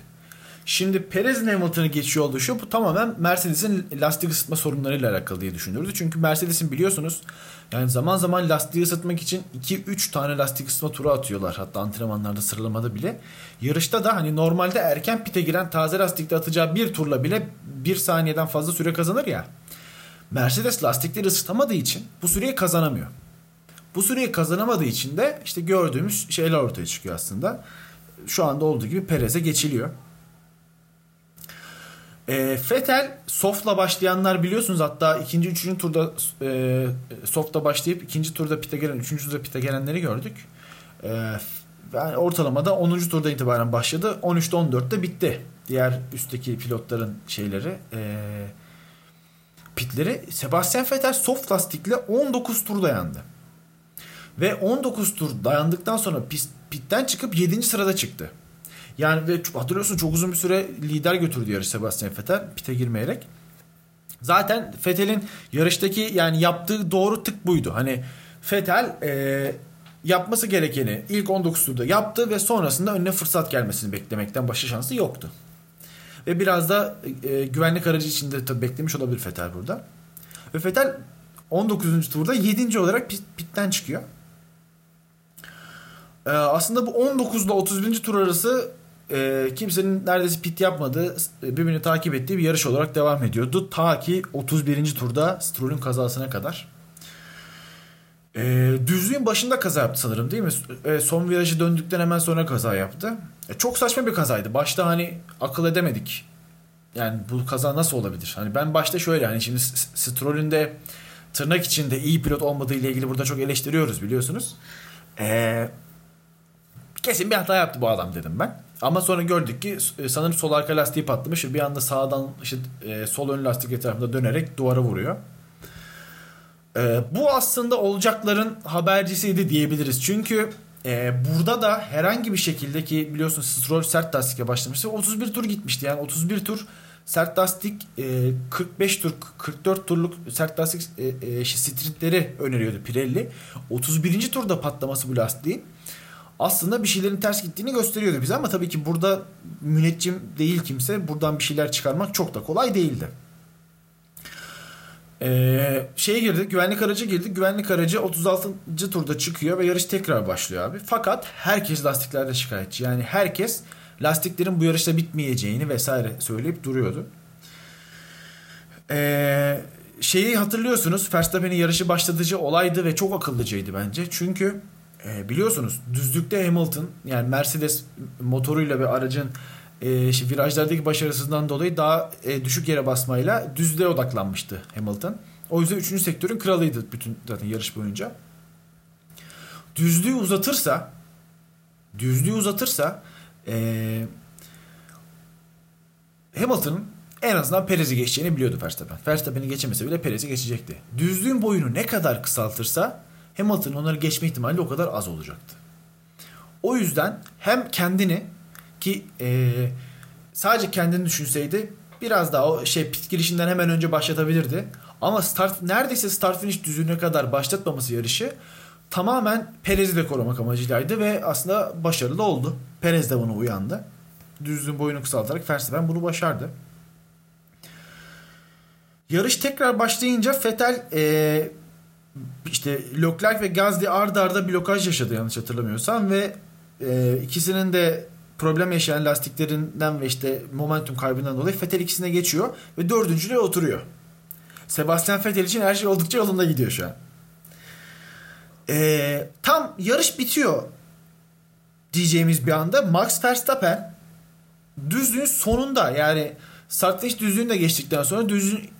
Şimdi 0.69 1.03
Perez'in 1.03 1.47
Hamilton'ı 1.47 1.87
geçiyor 1.87 2.27
olduğu 2.27 2.41
şu 2.41 2.61
bu 2.61 2.69
tamamen 2.69 3.15
Mercedes'in 3.19 3.87
lastik 4.01 4.31
ısıtma 4.31 4.57
sorunlarıyla 4.57 5.11
alakalı 5.11 5.41
diye 5.41 5.55
düşünüyordu. 5.55 5.91
Çünkü 5.95 6.19
Mercedes'in 6.19 6.73
biliyorsunuz 6.73 7.21
yani 7.73 7.91
zaman 7.91 8.17
zaman 8.17 8.49
lastiği 8.49 8.85
ısıtmak 8.85 9.23
için 9.23 9.43
2-3 9.63 10.13
tane 10.13 10.37
lastik 10.37 10.69
ısıtma 10.69 10.93
turu 10.93 11.11
atıyorlar. 11.11 11.57
Hatta 11.57 11.81
antrenmanlarda 11.81 12.41
sıralamada 12.41 12.95
bile. 12.95 13.21
Yarışta 13.61 14.05
da 14.05 14.17
hani 14.17 14.37
normalde 14.37 14.79
erken 14.79 15.25
pite 15.25 15.41
giren 15.41 15.71
taze 15.71 15.99
lastikte 15.99 16.37
atacağı 16.37 16.75
bir 16.75 16.95
turla 16.95 17.25
bile 17.25 17.49
bir 17.65 17.97
saniyeden 17.97 18.47
fazla 18.47 18.73
süre 18.73 18.93
kazanır 18.93 19.27
ya. 19.27 19.47
Mercedes 20.31 20.85
lastikleri 20.85 21.27
ısıtamadığı 21.27 21.75
için 21.75 22.05
bu 22.23 22.29
süreyi 22.29 22.55
kazanamıyor. 22.55 23.07
Bu 23.95 24.03
süreyi 24.03 24.33
kazanamadığı 24.33 24.85
için 24.85 25.17
de 25.17 25.43
işte 25.45 25.61
gördüğümüz 25.61 26.31
şeyler 26.31 26.57
ortaya 26.57 26.87
çıkıyor 26.87 27.15
aslında. 27.15 27.65
Şu 28.27 28.45
anda 28.45 28.65
olduğu 28.65 28.87
gibi 28.87 29.07
Perez'e 29.07 29.41
geçiliyor. 29.41 29.91
E, 32.29 32.57
Fetel 32.57 33.19
softla 33.27 33.77
başlayanlar 33.77 34.43
biliyorsunuz 34.43 34.81
hatta 34.81 35.19
ikinci, 35.19 35.49
üçüncü 35.49 35.79
turda 35.79 36.13
e, 36.43 36.87
softla 37.25 37.65
başlayıp 37.65 38.03
ikinci 38.03 38.35
turda 38.35 38.61
pite 38.61 38.77
gelen, 38.77 38.97
üçüncü 38.97 39.25
turda 39.25 39.43
pite 39.43 39.61
gelenleri 39.61 40.01
gördük. 40.01 40.49
E, 41.03 41.09
yani 41.93 42.17
ortalamada 42.17 42.75
10. 42.77 42.99
turda 42.99 43.31
itibaren 43.31 43.73
başladı. 43.73 44.19
13'te 44.23 44.57
14'te 44.57 45.03
bitti. 45.03 45.41
Diğer 45.69 46.01
üstteki 46.13 46.59
pilotların 46.59 47.19
şeyleri 47.27 47.79
e, 47.93 48.19
pitleri. 49.77 50.25
Sebastian 50.31 50.87
Vettel 50.93 51.13
soft 51.13 51.53
lastikle 51.53 51.97
19 51.97 52.65
tur 52.65 52.83
dayandı. 52.83 53.19
Ve 54.39 54.55
19 54.55 55.15
tur 55.15 55.31
dayandıktan 55.45 55.97
sonra 55.97 56.25
pist, 56.29 56.51
pitten 56.71 57.05
çıkıp 57.05 57.39
7. 57.39 57.63
sırada 57.63 57.97
çıktı. 57.97 58.31
Yani 58.99 59.29
ve 59.29 59.43
hatırlıyorsun 59.55 59.97
çok 59.97 60.15
uzun 60.15 60.33
bir 60.33 60.37
süre 60.37 60.67
lider 60.83 61.15
götürdü 61.15 61.53
yarış 61.53 61.69
Sebastian 61.69 62.13
Vettel 62.19 62.45
pite 62.57 62.75
girmeyerek. 62.75 63.27
Zaten 64.23 64.75
Vettel'in 64.87 65.25
yarıştaki 65.53 66.11
yani 66.15 66.41
yaptığı 66.41 66.91
doğru 66.91 67.23
tık 67.23 67.47
buydu. 67.47 67.73
Hani 67.75 68.05
Vettel 68.53 68.97
e, 69.03 69.53
yapması 70.05 70.47
gerekeni 70.47 71.05
ilk 71.09 71.31
19 71.31 71.65
turda 71.65 71.85
yaptı 71.85 72.31
ve 72.31 72.39
sonrasında 72.39 72.95
önüne 72.95 73.13
fırsat 73.13 73.51
gelmesini 73.51 73.93
beklemekten 73.93 74.49
başka 74.49 74.69
şansı 74.69 74.95
yoktu. 74.95 75.31
Ve 76.27 76.41
biraz 76.41 76.69
da 76.69 76.97
e, 77.23 77.45
güvenlik 77.45 77.87
aracı 77.87 78.09
içinde 78.09 78.45
tabii 78.45 78.63
beklemiş 78.63 78.97
olabilir 78.97 79.27
Vettel 79.27 79.55
burada. 79.55 79.85
Ve 80.55 80.65
Vettel 80.65 80.97
19. 81.51 82.09
turda 82.09 82.35
7. 82.35 82.79
olarak 82.79 83.11
pit, 83.11 83.23
pitten 83.37 83.71
çıkıyor. 83.71 84.03
Ee, 86.27 86.31
aslında 86.31 86.87
bu 86.87 86.91
19 86.91 87.45
ile 87.45 87.53
31. 87.53 88.03
tur 88.03 88.15
arası 88.15 88.71
e, 89.11 89.49
kimsenin 89.57 90.07
neredeyse 90.07 90.41
pit 90.41 90.61
yapmadığı 90.61 91.17
birbirini 91.43 91.83
takip 91.83 92.15
ettiği 92.15 92.39
bir 92.39 92.43
yarış 92.43 92.67
olarak 92.67 92.95
devam 92.95 93.25
ediyordu. 93.25 93.71
Ta 93.71 94.01
ki 94.01 94.23
31. 94.33 94.95
turda 94.95 95.41
Stroll'ün 95.41 95.79
kazasına 95.79 96.31
kadar. 96.31 96.69
E, 98.37 98.73
düzlüğün 98.87 99.27
başında 99.27 99.61
kaza 99.61 99.81
yaptı 99.81 100.01
sanırım 100.01 100.31
değil 100.31 100.43
mi? 100.43 100.51
E, 100.85 101.01
son 101.01 101.31
virajı 101.31 101.61
döndükten 101.61 102.01
hemen 102.01 102.19
sonra 102.19 102.47
kaza 102.47 102.75
yaptı. 102.75 103.15
E, 103.49 103.55
çok 103.55 103.79
saçma 103.79 104.07
bir 104.07 104.15
kazaydı. 104.15 104.55
Başta 104.55 104.87
hani 104.87 105.19
akıl 105.41 105.67
edemedik. 105.67 106.25
Yani 106.95 107.21
bu 107.31 107.47
kaza 107.47 107.77
nasıl 107.77 107.97
olabilir? 107.97 108.33
Hani 108.37 108.55
ben 108.55 108.75
başta 108.75 108.99
şöyle 108.99 109.27
hani 109.27 109.41
şimdi 109.41 109.61
Stroll'ün 109.95 110.51
de 110.51 110.73
tırnak 111.33 111.65
içinde 111.65 112.01
iyi 112.01 112.23
pilot 112.23 112.43
olmadığı 112.43 112.75
ile 112.75 112.91
ilgili 112.91 113.09
burada 113.09 113.25
çok 113.25 113.39
eleştiriyoruz 113.39 114.03
biliyorsunuz. 114.03 114.57
Eee 115.21 115.71
kesin 117.03 117.31
bir 117.31 117.37
hata 117.37 117.57
yaptı 117.57 117.81
bu 117.81 117.89
adam 117.89 118.15
dedim 118.15 118.39
ben. 118.39 118.63
Ama 118.83 119.01
sonra 119.01 119.23
gördük 119.23 119.63
ki 119.63 119.79
e, 119.99 120.09
sanırım 120.09 120.33
sol 120.33 120.53
arka 120.53 120.77
lastiği 120.77 121.07
patlamış 121.07 121.55
bir 121.55 121.61
anda 121.61 121.81
sağdan 121.81 122.31
işte 122.43 122.57
e, 122.83 123.07
sol 123.07 123.29
ön 123.29 123.45
lastik 123.45 123.73
etrafında 123.73 124.13
dönerek 124.13 124.59
duvara 124.59 124.81
vuruyor. 124.81 125.17
E, 126.77 127.01
bu 127.13 127.31
aslında 127.31 127.79
olacakların 127.81 128.59
habercisiydi 128.65 129.49
diyebiliriz. 129.49 130.03
Çünkü 130.03 130.51
burada 131.29 131.63
da 131.63 131.81
herhangi 131.81 132.33
bir 132.33 132.39
şekilde 132.39 132.85
ki 132.85 133.15
biliyorsunuz 133.15 133.47
Stroll 133.47 133.83
sert 133.83 134.15
lastikle 134.15 134.49
başlamıştı. 134.49 134.91
31 134.91 135.33
tur 135.33 135.45
gitmişti 135.45 135.87
yani 135.87 136.01
31 136.01 136.45
tur 136.45 136.67
sert 137.09 137.39
lastik 137.39 137.89
e, 137.99 138.31
45 138.51 138.97
tur 138.97 139.13
44 139.39 139.87
turluk 139.87 140.15
sert 140.31 140.61
lastik 140.61 140.83
e, 140.99 141.45
stripleri 141.45 142.37
öneriyordu 142.39 142.83
Pirelli. 142.85 143.31
31. 143.71 144.31
turda 144.33 144.61
patlaması 144.61 145.09
bu 145.09 145.17
lastiğin 145.17 145.65
aslında 146.39 146.83
bir 146.83 146.89
şeylerin 146.89 147.17
ters 147.17 147.43
gittiğini 147.43 147.73
gösteriyordu 147.73 148.23
bize 148.23 148.35
ama 148.35 148.49
tabii 148.49 148.69
ki 148.69 148.87
burada 148.87 149.23
müneccim 149.61 150.23
değil 150.39 150.63
kimse. 150.63 151.09
Buradan 151.09 151.39
bir 151.39 151.45
şeyler 151.45 151.73
çıkarmak 151.73 152.15
çok 152.15 152.35
da 152.35 152.43
kolay 152.43 152.75
değildi. 152.75 153.09
Ee, 155.23 155.87
şeye 155.97 156.21
girdi 156.21 156.49
güvenlik 156.49 156.83
aracı 156.83 157.05
girdi 157.05 157.31
güvenlik 157.31 157.71
aracı 157.71 158.03
36. 158.03 158.49
turda 158.91 159.19
çıkıyor 159.19 159.59
ve 159.59 159.67
yarış 159.67 159.85
tekrar 159.85 160.29
başlıyor 160.29 160.65
abi 160.65 160.79
fakat 160.87 161.27
herkes 161.37 161.85
lastiklerde 161.85 162.35
şikayetçi 162.35 162.85
yani 162.85 163.03
herkes 163.03 163.61
lastiklerin 164.03 164.61
bu 164.61 164.65
yarışta 164.65 164.97
bitmeyeceğini 164.97 165.69
vesaire 165.69 166.17
söyleyip 166.19 166.65
duruyordu 166.65 167.07
ee, 168.91 169.61
şeyi 170.01 170.37
hatırlıyorsunuz 170.37 171.15
Verstappen'in 171.15 171.57
yarışı 171.57 171.89
başlatıcı 171.89 172.39
olaydı 172.39 172.85
ve 172.85 172.95
çok 172.95 173.15
akıllıcaydı 173.15 173.75
bence 173.75 174.07
çünkü 174.11 174.61
e, 175.05 175.29
biliyorsunuz 175.29 175.81
düzlükte 175.93 176.47
Hamilton 176.47 176.91
yani 177.05 177.29
Mercedes 177.29 177.85
motoruyla 178.21 178.81
ve 178.81 178.89
aracın 178.89 179.31
e, 179.83 180.09
işte 180.09 180.31
virajlardaki 180.31 180.85
başarısından 180.85 181.49
dolayı 181.49 181.77
daha 181.77 182.11
e, 182.25 182.45
düşük 182.45 182.69
yere 182.69 182.87
basmayla 182.87 183.53
düzlüğe 183.57 183.87
odaklanmıştı 183.87 184.63
Hamilton. 184.75 185.17
O 185.51 185.61
yüzden 185.61 185.77
3. 185.77 186.03
sektörün 186.03 186.39
kralıydı 186.39 186.93
bütün 186.93 187.19
zaten 187.29 187.47
yarış 187.47 187.77
boyunca. 187.77 188.13
Düzlüğü 189.77 190.15
uzatırsa 190.15 190.93
düzlüğü 191.99 192.33
uzatırsa 192.33 193.03
e, 193.47 194.07
Hamilton'ın 196.39 196.85
en 197.23 197.37
azından 197.37 197.67
Perez'i 197.67 197.97
geçeceğini 197.97 198.37
biliyordu 198.37 198.59
Verstappen. 198.63 198.99
Verstappen'i 199.07 199.49
geçemese 199.49 199.87
bile 199.87 200.03
Perez'i 200.03 200.29
geçecekti. 200.29 200.77
Düzlüğün 200.99 201.43
boyunu 201.43 201.75
ne 201.75 201.87
kadar 201.87 202.23
kısaltırsa 202.23 203.08
Hamilton'ın 203.39 203.77
onları 203.77 203.97
geçme 203.97 204.29
ihtimali 204.29 204.61
o 204.61 204.69
kadar 204.69 204.89
az 204.93 205.09
olacaktı. 205.09 205.55
O 206.63 206.77
yüzden 206.77 207.19
hem 207.39 207.71
kendini 207.71 208.25
ki 208.81 209.05
e, 209.21 209.53
sadece 210.33 210.71
kendini 210.71 211.07
düşünseydi 211.07 211.73
biraz 212.03 212.33
daha 212.33 212.53
o 212.53 212.67
şey 212.67 212.91
pit 212.91 213.11
girişinden 213.11 213.49
hemen 213.49 213.71
önce 213.71 213.93
başlatabilirdi. 213.93 214.69
Ama 215.01 215.23
start 215.23 215.63
neredeyse 215.63 216.11
start 216.11 216.41
finish 216.41 216.65
düzlüğüne 216.65 216.99
kadar 216.99 217.33
başlatmaması 217.33 217.95
yarışı 217.95 218.35
tamamen 218.91 219.53
Perez'i 219.63 219.97
de 219.97 220.07
korumak 220.07 220.41
amacıylaydı 220.41 220.99
ve 220.99 221.25
aslında 221.25 221.85
başarılı 221.85 222.23
oldu. 222.23 222.57
Perez 222.81 223.11
de 223.11 223.19
buna 223.19 223.33
uyandı. 223.33 223.85
Düzlüğün 224.45 224.79
boyunu 224.79 225.03
kısaltarak 225.03 225.51
Verstappen 225.51 225.89
bunu 225.89 226.03
başardı. 226.03 226.51
Yarış 229.11 229.37
tekrar 229.37 229.79
başlayınca 229.79 230.33
Vettel 230.45 230.87
e, 230.93 231.51
işte 232.47 232.81
Leclerc 233.03 233.41
ve 233.41 233.47
Gazli 233.47 233.91
ardı 233.91 234.21
arda 234.21 234.49
blokaj 234.49 234.87
yaşadı 234.87 235.15
yanlış 235.15 235.37
hatırlamıyorsam 235.37 236.11
ve 236.11 236.37
e, 236.81 237.17
ikisinin 237.25 237.73
de 237.73 238.09
problem 238.39 238.73
yaşayan 238.73 239.05
lastiklerinden 239.05 240.01
ve 240.01 240.07
işte 240.07 240.43
momentum 240.53 240.97
kaybından 240.97 241.37
dolayı 241.37 241.57
Vettel 241.63 241.81
ikisine 241.81 242.11
geçiyor 242.11 242.49
ve 242.79 242.89
dördüncülüğe 242.89 243.39
oturuyor. 243.39 243.81
Sebastian 244.69 245.25
Vettel 245.25 245.45
için 245.45 245.61
her 245.61 245.75
şey 245.75 245.89
oldukça 245.89 246.19
yolunda 246.19 246.45
gidiyor 246.45 246.71
şu 246.71 246.87
an. 246.87 246.93
E, 248.69 249.29
tam 249.43 249.75
yarış 249.79 250.19
bitiyor 250.19 250.63
diyeceğimiz 251.93 252.47
bir 252.47 252.53
anda 252.53 252.83
Max 252.83 253.25
Verstappen 253.25 253.95
düzlüğün 254.91 255.25
sonunda 255.25 255.91
yani 255.91 256.33
start 256.69 257.03
düzlüğünü 257.03 257.49
de 257.49 257.57
geçtikten 257.57 258.03
sonra 258.03 258.29
düzlüğün 258.29 258.71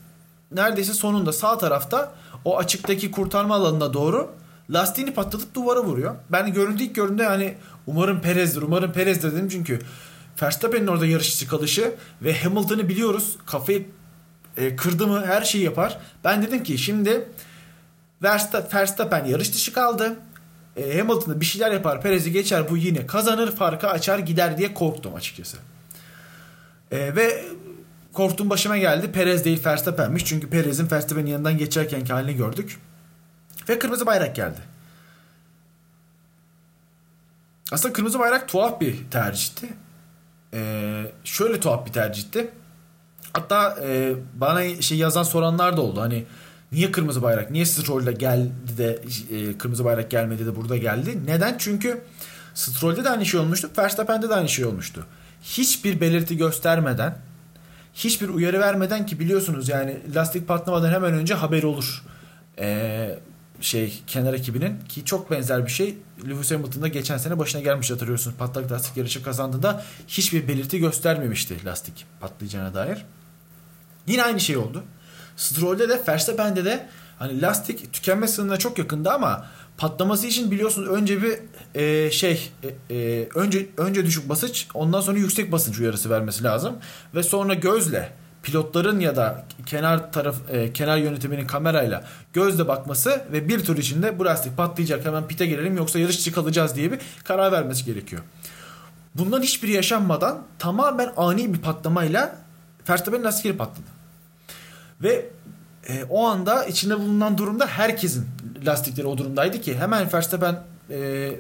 neredeyse 0.53 0.95
sonunda 0.95 1.33
sağ 1.33 1.59
tarafta 1.59 2.13
o 2.45 2.59
açıktaki 2.59 3.11
kurtarma 3.11 3.55
alanına 3.55 3.93
doğru 3.93 4.31
lastiğini 4.71 5.15
patlatıp 5.15 5.55
duvara 5.55 5.85
vuruyor. 5.85 6.15
Ben 6.31 6.53
göründüğü 6.53 6.83
ilk 6.83 6.95
gördüğümde 6.95 7.23
yani 7.23 7.55
umarım 7.87 8.21
Perez'dir 8.21 8.63
umarım 8.63 8.93
Perez'dir 8.93 9.33
dedim 9.33 9.49
çünkü 9.49 9.79
Verstappen'in 10.43 10.87
orada 10.87 11.07
yarış 11.07 11.35
dışı 11.35 11.49
kalışı 11.49 11.95
ve 12.23 12.39
Hamilton'ı 12.39 12.89
biliyoruz 12.89 13.37
kafayı 13.47 13.87
e, 14.57 14.77
kırdı 14.77 15.07
mı 15.07 15.27
her 15.27 15.43
şeyi 15.43 15.65
yapar. 15.65 15.99
Ben 16.25 16.43
dedim 16.43 16.63
ki 16.63 16.79
şimdi 16.79 17.29
Verstappen 18.23 19.25
yarış 19.25 19.55
dışı 19.55 19.73
kaldı. 19.73 20.17
E, 20.77 20.99
Hamilton'da 20.99 21.41
bir 21.41 21.47
şeyler 21.47 21.73
yapar 21.73 22.03
Perez'i 22.03 22.33
geçer 22.33 22.71
bu 22.71 22.77
yine 22.77 23.07
kazanır 23.07 23.57
farkı 23.57 23.89
açar 23.89 24.19
gider 24.19 24.59
diye 24.59 24.75
korktum 24.75 25.15
açıkçası. 25.15 25.57
E, 26.91 27.17
ve 27.17 27.45
korktuğum 28.13 28.51
başıma 28.51 28.79
geldi. 28.79 29.13
Perez 29.13 29.45
değil 29.45 29.65
Verstappen'miş. 29.67 30.25
Çünkü 30.25 30.51
Perez'in 30.51 30.91
Verstappen'in 30.91 31.31
yanından 31.31 31.59
geçerkenki 31.59 32.13
halini 32.13 32.37
gördük. 32.37 32.81
Ve 33.69 33.79
kırmızı 33.79 34.07
bayrak 34.07 34.37
geldi. 34.37 34.59
Aslında 37.73 37.93
kırmızı 37.93 38.19
bayrak 38.19 38.49
tuhaf 38.49 38.81
bir 38.81 39.11
tercihti. 39.11 39.69
Ee, 40.55 41.13
şöyle 41.25 41.61
tuhaf 41.61 41.87
bir 41.87 41.93
tercihti. 41.93 42.51
Hatta 43.33 43.79
e, 43.83 44.15
bana 44.35 44.83
şey 44.83 44.99
yazan 44.99 45.23
soranlar 45.23 45.77
da 45.77 45.81
oldu. 45.81 46.01
Hani 46.01 46.25
niye 46.73 46.93
kırmızı 46.93 47.23
bayrak? 47.23 47.51
Niye 47.51 47.67
Stroll'de 47.67 48.13
geldi 48.13 48.51
de 48.79 49.03
e, 49.31 49.59
kırmızı 49.59 49.85
bayrak 49.85 50.11
gelmedi 50.11 50.47
de 50.47 50.57
burada 50.57 50.77
geldi? 50.77 51.27
Neden? 51.27 51.59
Çünkü 51.59 52.01
Stroll'de 52.55 53.05
de 53.05 53.11
aynı 53.11 53.27
şey 53.27 53.41
olmuştu. 53.41 53.71
Verstappen'de 53.79 54.29
de 54.29 54.35
aynı 54.35 54.49
şey 54.49 54.65
olmuştu. 54.65 55.07
Hiçbir 55.43 56.01
belirti 56.01 56.37
göstermeden 56.37 57.19
hiçbir 57.99 58.29
uyarı 58.29 58.61
vermeden 58.61 59.07
ki 59.07 59.21
biliyorsunuz 59.21 59.69
yani 59.69 59.97
lastik 60.15 60.49
patlamadan 60.49 60.93
hemen 60.93 61.13
önce 61.15 61.35
haber 61.35 61.63
olur. 61.63 62.03
Ee, 62.59 63.19
şey 63.61 64.03
kenar 64.07 64.35
ekibinin 64.35 64.81
ki 64.89 65.05
çok 65.05 65.31
benzer 65.31 65.67
bir 65.67 65.71
şey 65.71 65.99
Lewis 66.29 66.51
Hamilton'da 66.51 66.89
geçen 66.89 67.17
sene 67.17 67.39
başına 67.39 67.61
gelmiş 67.61 67.91
hatırlıyorsunuz. 67.91 68.37
Patlak 68.37 68.73
lastik 68.73 68.97
yarışı 68.97 69.23
kazandığında 69.23 69.85
hiçbir 70.09 70.49
belirti 70.49 70.79
göstermemişti 70.79 71.65
lastik 71.65 72.07
patlayacağına 72.21 72.75
dair. 72.75 73.07
Yine 74.07 74.23
aynı 74.23 74.41
şey 74.41 74.57
oldu. 74.57 74.85
Stroll'de 75.37 75.89
de 75.89 76.03
Verstappen'de 76.09 76.65
de 76.65 76.89
hani 77.19 77.43
lastik 77.43 77.93
tükenme 77.93 78.29
sınırına 78.29 78.57
çok 78.57 78.79
yakında 78.79 79.15
ama 79.15 79.47
patlaması 79.79 80.27
için 80.27 80.51
biliyorsunuz 80.51 80.89
önce 80.89 81.23
bir 81.23 81.39
e, 81.75 82.11
şey 82.11 82.51
e, 82.91 82.95
e, 82.97 83.29
önce 83.35 83.67
önce 83.77 84.07
düşük 84.07 84.29
basınç 84.29 84.67
ondan 84.75 85.01
sonra 85.01 85.19
yüksek 85.19 85.53
basınç 85.53 85.79
uyarısı 85.79 86.11
vermesi 86.11 86.45
lazım 86.45 86.77
ve 87.15 87.23
sonra 87.23 87.55
gözle 87.55 88.13
pilotların 88.43 89.01
ya 89.01 89.17
da 89.17 89.45
kenar 89.67 90.13
taraf 90.13 90.37
e, 90.51 90.73
kenar 90.73 90.97
yönetiminin 90.97 91.47
kamerayla 91.47 92.05
gözle 92.33 92.69
bakması 92.69 93.25
ve 93.33 93.49
bir 93.49 93.65
tur 93.65 93.77
içinde 93.77 94.19
bu 94.19 94.25
lastik 94.25 94.57
patlayacak 94.57 95.05
hemen 95.07 95.29
pite 95.29 95.47
girelim 95.47 95.77
yoksa 95.77 95.99
yarış 95.99 96.19
dışı 96.19 96.33
kalacağız 96.33 96.77
diye 96.77 96.93
bir 96.93 96.99
karar 97.25 97.53
vermesi 97.53 97.85
gerekiyor. 97.85 98.23
Bundan 99.15 99.43
hiçbiri 99.43 99.73
yaşanmadan 99.73 100.43
tamamen 100.59 101.13
ani 101.17 101.55
bir 101.55 101.59
patlamayla 101.59 102.37
Verstappen'in 102.89 103.25
lastikleri 103.25 103.57
patladı. 103.57 103.87
Ve 105.03 105.31
e, 105.89 106.05
o 106.11 106.27
anda 106.27 106.65
içinde 106.65 106.99
bulunan 106.99 107.39
durumda 107.39 107.67
herkesin 107.67 108.27
lastikleri 108.67 109.07
o 109.07 109.19
durumdaydı 109.19 109.61
ki 109.61 109.79
hemen 109.79 110.13
Verstappen 110.13 110.63
e, 110.91 111.31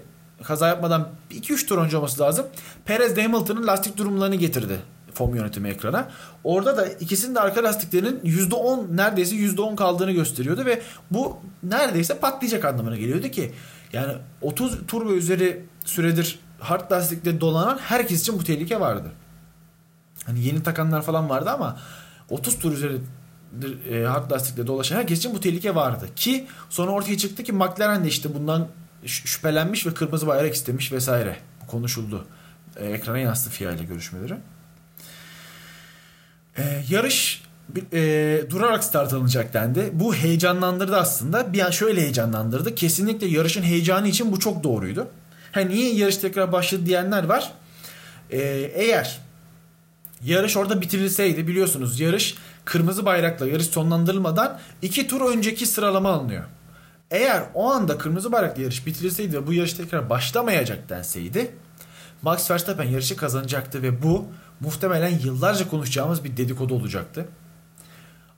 kaza 0.43 0.69
yapmadan 0.69 1.09
2-3 1.31 1.67
tur 1.67 1.79
önce 1.79 1.97
olması 1.97 2.23
lazım. 2.23 2.47
Perez 2.85 3.17
de 3.17 3.23
Hamilton'ın 3.23 3.67
lastik 3.67 3.97
durumlarını 3.97 4.35
getirdi 4.35 4.79
FOM 5.15 5.35
yönetimi 5.35 5.69
ekrana. 5.69 6.09
Orada 6.45 6.77
da 6.77 6.87
ikisinin 6.87 7.35
de 7.35 7.41
arka 7.41 7.65
lastiklerinin 7.65 8.21
%10 8.21 8.97
neredeyse 8.97 9.37
%10 9.37 9.77
kaldığını 9.77 10.13
gösteriyordu 10.13 10.65
ve 10.65 10.83
bu 11.11 11.39
neredeyse 11.63 12.19
patlayacak 12.19 12.65
anlamına 12.65 12.97
geliyordu 12.97 13.29
ki 13.29 13.53
yani 13.93 14.13
30 14.43 14.87
tur 14.87 15.09
ve 15.11 15.13
üzeri 15.13 15.67
süredir 15.85 16.39
hard 16.61 16.93
lastikle 16.93 17.41
dolanan 17.41 17.79
herkes 17.79 18.21
için 18.23 18.39
bu 18.39 18.45
tehlike 18.45 18.81
vardı. 18.81 19.13
Hani 20.27 20.45
yeni 20.45 20.63
takanlar 20.63 21.03
falan 21.03 21.29
vardı 21.29 21.51
ama 21.51 21.77
30 22.31 22.59
tur 22.59 22.73
üzeri 22.73 22.99
e, 23.91 24.03
hard 24.03 24.31
lastikle 24.31 24.67
dolaşan 24.67 24.97
herkes 24.97 25.19
için 25.19 25.35
bu 25.35 25.41
tehlike 25.41 25.75
vardı. 25.75 26.09
Ki 26.17 26.47
sonra 26.71 26.91
ortaya 26.91 27.19
çıktı 27.19 27.43
ki 27.43 27.53
McLaren 27.53 28.05
de 28.05 28.09
işte 28.09 28.35
bundan 28.35 28.69
şüphelenmiş 29.07 29.87
ve 29.87 29.95
kırmızı 29.95 30.27
bayrak 30.27 30.55
istemiş 30.55 30.93
vesaire. 30.93 31.37
Bu 31.63 31.67
konuşuldu. 31.67 32.27
E, 32.77 32.87
ekrana 32.87 33.19
yansıdı 33.19 33.51
FIA 33.51 33.73
ile 33.73 33.85
görüşmeleri. 33.85 34.37
E, 36.59 36.85
yarış 36.89 37.43
e, 37.93 38.43
durarak 38.51 38.85
start 38.85 39.13
alınacak 39.13 39.55
dendi. 39.55 39.91
Bu 39.93 40.15
heyecanlandırdı 40.15 40.97
aslında. 40.97 41.53
Bir 41.53 41.61
an 41.61 41.71
şöyle 41.71 42.01
heyecanlandırdı. 42.01 42.75
Kesinlikle 42.75 43.27
yarışın 43.27 43.63
heyecanı 43.63 44.09
için 44.09 44.33
bu 44.33 44.39
çok 44.39 44.65
doğruydu. 44.65 45.09
Ha 45.53 45.61
niye 45.61 45.95
yarış 45.95 46.17
tekrar 46.17 46.53
başladı 46.53 46.87
diyenler 46.87 47.25
var. 47.25 47.53
E, 48.31 48.39
eğer 48.75 49.19
yarış 50.25 50.57
orada 50.57 50.81
bitirilseydi 50.81 51.49
biliyorsunuz 51.49 52.01
yarış 52.01 52.35
kırmızı 52.69 53.07
bayrakla 53.07 53.47
yarış 53.47 53.67
sonlandırılmadan 53.67 54.59
iki 54.83 55.07
tur 55.07 55.21
önceki 55.33 55.67
sıralama 55.67 56.13
alınıyor. 56.13 56.45
Eğer 57.11 57.43
o 57.55 57.71
anda 57.71 57.99
kırmızı 57.99 58.33
bayrakla 58.33 58.63
yarış 58.63 58.87
bitirilseydi 58.87 59.37
ve 59.37 59.47
bu 59.47 59.53
yarış 59.53 59.73
tekrar 59.73 60.11
başlamayacak 60.11 60.89
denseydi 60.89 61.55
Max 62.23 62.51
Verstappen 62.51 62.85
yarışı 62.85 63.17
kazanacaktı 63.17 63.83
ve 63.83 64.03
bu 64.03 64.25
muhtemelen 64.61 65.19
yıllarca 65.19 65.69
konuşacağımız 65.69 66.25
bir 66.25 66.37
dedikodu 66.37 66.75
olacaktı. 66.75 67.29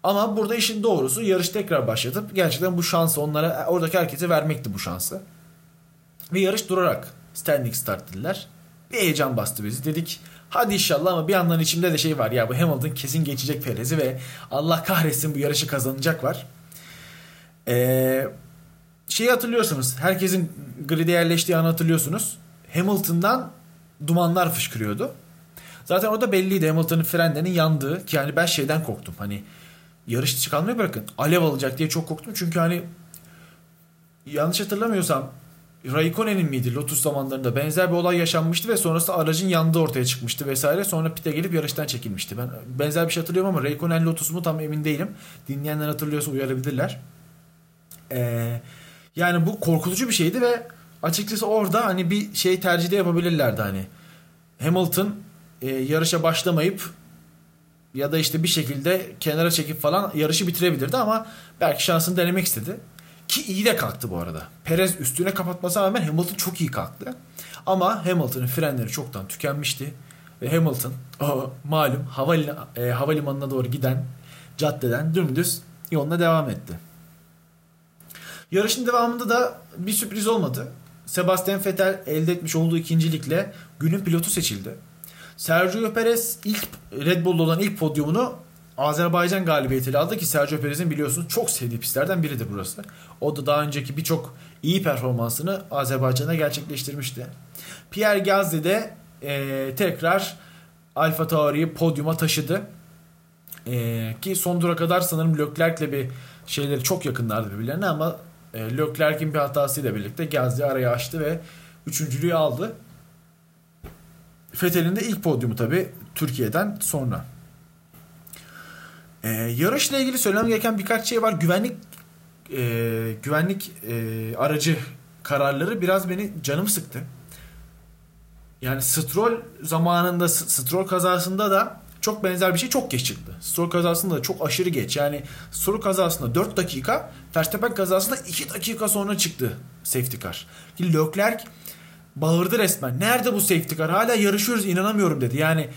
Ama 0.03 0.37
burada 0.37 0.55
işin 0.55 0.83
doğrusu 0.83 1.23
yarış 1.23 1.49
tekrar 1.49 1.87
başlatıp 1.87 2.35
gerçekten 2.35 2.77
bu 2.77 2.83
şansı 2.83 3.21
onlara 3.21 3.66
oradaki 3.66 3.99
herkese 3.99 4.29
vermekti 4.29 4.75
bu 4.75 4.79
şansı. 4.79 5.23
Ve 6.33 6.40
yarış 6.40 6.69
durarak 6.69 7.09
standing 7.35 7.75
start 7.75 8.12
dediler. 8.12 8.47
Bir 8.93 8.97
heyecan 8.97 9.37
bastı 9.37 9.64
bizi. 9.64 9.85
Dedik 9.85 10.21
hadi 10.51 10.75
inşallah 10.75 11.13
ama 11.13 11.29
bir 11.29 11.33
yandan 11.33 11.61
içimde 11.61 11.93
de 11.93 11.99
şey 11.99 12.19
var 12.19 12.31
ya 12.31 12.49
bu 12.49 12.55
Hamilton 12.55 12.95
kesin 12.95 13.25
geçecek 13.25 13.65
Perez'i 13.65 13.99
ve 13.99 14.21
Allah 14.51 14.85
kahretsin 14.85 15.35
bu 15.35 15.39
yarışı 15.39 15.67
kazanacak 15.67 16.25
var. 16.25 16.47
Ee, 17.69 18.27
şeyi 19.09 19.31
hatırlıyorsunuz. 19.31 19.97
Herkesin 19.99 20.53
grid'e 20.89 21.13
yerleştiği 21.13 21.57
anı 21.57 21.67
hatırlıyorsunuz. 21.67 22.39
Hamilton'dan 22.75 23.51
dumanlar 24.07 24.55
fışkırıyordu. 24.55 25.13
Zaten 25.85 26.09
o 26.09 26.21
da 26.21 26.33
belliydi 26.33 26.69
Hamilton'ın 26.69 27.03
frenlerinin 27.03 27.51
yandığı 27.51 28.07
ki 28.07 28.17
yani 28.17 28.37
ben 28.37 28.47
şeyden 28.47 28.85
korktum. 28.85 29.15
Hani 29.19 29.45
yarış 30.07 30.37
dışı 30.37 30.51
kalmayı 30.51 30.79
bırakın. 30.79 31.05
Alev 31.19 31.43
alacak 31.43 31.79
diye 31.79 31.89
çok 31.89 32.09
korktum. 32.09 32.33
Çünkü 32.37 32.59
hani 32.59 32.83
yanlış 34.27 34.61
hatırlamıyorsam 34.61 35.31
Raikkonen'in 35.85 36.51
miydi 36.51 36.75
Lotus 36.75 37.03
zamanlarında 37.03 37.57
benzer 37.57 37.90
bir 37.90 37.97
olay 37.97 38.16
yaşanmıştı 38.16 38.69
ve 38.69 38.77
sonrasında 38.77 39.16
aracın 39.16 39.49
yandığı 39.49 39.79
ortaya 39.79 40.05
çıkmıştı 40.05 40.47
vesaire. 40.47 40.85
Sonra 40.85 41.14
pite 41.14 41.31
gelip 41.31 41.55
yarıştan 41.55 41.87
çekilmişti. 41.87 42.38
Ben 42.38 42.51
benzer 42.79 43.07
bir 43.07 43.12
şey 43.12 43.21
hatırlıyorum 43.21 43.57
ama 43.57 43.64
Raikkonen 43.64 44.07
Lotus 44.07 44.31
mu 44.31 44.43
tam 44.43 44.61
emin 44.61 44.85
değilim. 44.85 45.11
Dinleyenler 45.49 45.88
hatırlıyorsa 45.88 46.31
uyarabilirler. 46.31 47.01
Ee, 48.12 48.61
yani 49.16 49.47
bu 49.47 49.61
korkutucu 49.61 50.09
bir 50.09 50.12
şeydi 50.12 50.40
ve 50.40 50.66
açıkçası 51.03 51.47
orada 51.47 51.85
hani 51.85 52.11
bir 52.11 52.35
şey 52.35 52.61
tercih 52.61 52.90
de 52.90 52.97
yapabilirlerdi 52.97 53.62
hani. 53.62 53.87
Hamilton 54.62 55.14
e, 55.62 55.69
yarışa 55.69 56.23
başlamayıp 56.23 56.90
ya 57.95 58.12
da 58.12 58.19
işte 58.19 58.43
bir 58.43 58.49
şekilde 58.49 59.12
kenara 59.21 59.51
çekip 59.51 59.81
falan 59.81 60.12
yarışı 60.14 60.47
bitirebilirdi 60.47 60.97
ama 60.97 61.27
belki 61.61 61.85
şansını 61.85 62.16
denemek 62.16 62.47
istedi. 62.47 62.77
Ki 63.31 63.43
iyi 63.43 63.64
de 63.64 63.77
kalktı 63.77 64.11
bu 64.11 64.19
arada. 64.19 64.43
Perez 64.64 65.01
üstüne 65.01 65.35
kapatmasına 65.35 65.83
rağmen 65.83 66.03
Hamilton 66.03 66.35
çok 66.35 66.61
iyi 66.61 66.71
kalktı. 66.71 67.14
Ama 67.66 68.07
Hamilton'ın 68.07 68.47
frenleri 68.47 68.88
çoktan 68.88 69.29
tükenmişti. 69.29 69.95
Ve 70.43 70.57
Hamilton 70.57 70.93
o 71.21 71.53
malum 71.64 72.03
havali, 72.05 72.53
e, 72.77 72.90
havalimanına 72.90 73.51
doğru 73.51 73.69
giden 73.69 74.05
caddeden 74.57 75.14
dümdüz 75.14 75.62
yoluna 75.90 76.19
devam 76.19 76.51
etti. 76.51 76.79
Yarışın 78.51 78.87
devamında 78.87 79.29
da 79.29 79.59
bir 79.77 79.93
sürpriz 79.93 80.27
olmadı. 80.27 80.73
Sebastian 81.07 81.64
Vettel 81.64 82.03
elde 82.07 82.33
etmiş 82.33 82.57
olduğu 82.57 82.77
ikincilikle 82.77 83.53
günün 83.81 84.01
pilotu 84.01 84.31
seçildi. 84.31 84.75
Sergio 85.37 85.93
Perez 85.93 86.38
ilk 86.45 86.69
Red 86.93 87.25
Bull'da 87.25 87.43
olan 87.43 87.61
ilk 87.61 87.79
podyumunu 87.79 88.35
Azerbaycan 88.81 89.45
galibiyetiyle 89.45 89.99
aldı 89.99 90.16
ki 90.16 90.27
Sergio 90.27 90.61
Perez'in 90.61 90.90
biliyorsunuz 90.90 91.29
çok 91.29 91.51
sevdiği 91.51 91.81
pistlerden 91.81 92.23
biridir 92.23 92.47
burası. 92.53 92.85
O 93.21 93.37
da 93.37 93.47
daha 93.47 93.62
önceki 93.62 93.97
birçok 93.97 94.37
iyi 94.62 94.83
performansını 94.83 95.62
Azerbaycan'da 95.71 96.35
gerçekleştirmişti. 96.35 97.27
Pierre 97.90 98.19
Gasly 98.19 98.64
de 98.64 98.95
e, 99.23 99.75
tekrar 99.77 100.37
Alfa 100.97 101.27
Tauri'yi 101.27 101.75
podyuma 101.75 102.16
taşıdı. 102.16 102.62
E, 103.66 104.14
ki 104.23 104.37
son 104.37 104.61
dura 104.61 104.77
kadar 104.77 105.01
sanırım 105.01 105.38
Leclerc'le 105.38 105.93
bir 105.93 106.09
şeyleri 106.47 106.83
çok 106.83 107.07
yakınlardı 107.07 107.53
birbirlerine 107.53 107.87
ama 107.87 108.16
e, 108.55 108.77
Leclerc'in 108.77 109.35
bir 109.35 109.38
hatasıyla 109.38 109.95
birlikte 109.95 110.25
Gasly 110.25 110.64
arayı 110.64 110.90
açtı 110.90 111.21
ve 111.21 111.40
üçüncülüğü 111.87 112.35
aldı. 112.35 112.73
Fethel'in 114.53 114.97
de 114.97 115.03
ilk 115.03 115.23
podyumu 115.23 115.57
tabi 115.57 115.88
Türkiye'den 116.14 116.79
sonra. 116.81 117.25
Ee, 119.24 119.28
yarışla 119.28 119.98
ilgili 119.98 120.18
söylemem 120.18 120.48
gereken 120.48 120.78
birkaç 120.78 121.09
şey 121.09 121.22
var. 121.22 121.33
Güvenlik 121.33 121.72
e, 122.56 123.16
güvenlik 123.22 123.72
e, 123.88 124.37
aracı 124.37 124.76
kararları 125.22 125.80
biraz 125.80 126.09
beni 126.11 126.33
canım 126.42 126.68
sıktı. 126.68 127.00
Yani 128.62 128.83
Stroll 128.83 129.33
zamanında 129.62 130.28
Stroll 130.28 130.87
kazasında 130.87 131.50
da 131.50 131.80
çok 132.00 132.24
benzer 132.24 132.54
bir 132.54 132.59
şey 132.59 132.68
çok 132.68 132.90
geç 132.90 133.04
çıktı. 133.04 133.37
Stroll 133.40 133.70
kazasında 133.70 134.16
da 134.16 134.22
çok 134.22 134.46
aşırı 134.46 134.68
geç. 134.68 134.96
Yani 134.96 135.22
Stroll 135.50 135.80
kazasında 135.80 136.35
4 136.35 136.56
dakika, 136.56 137.12
Verstappen 137.37 137.74
kazasında 137.74 138.16
2 138.16 138.50
dakika 138.50 138.88
sonra 138.88 139.18
çıktı 139.18 139.56
safety 139.85 140.16
car. 140.22 140.46
Ki 140.76 140.92
Leclerc 140.92 141.44
bağırdı 142.16 142.59
resmen. 142.59 143.00
Nerede 143.00 143.33
bu 143.35 143.40
safety 143.40 143.74
car? 143.74 143.90
Hala 143.90 144.14
yarışıyoruz 144.14 144.66
inanamıyorum 144.66 145.20
dedi. 145.20 145.37
Yani 145.37 145.68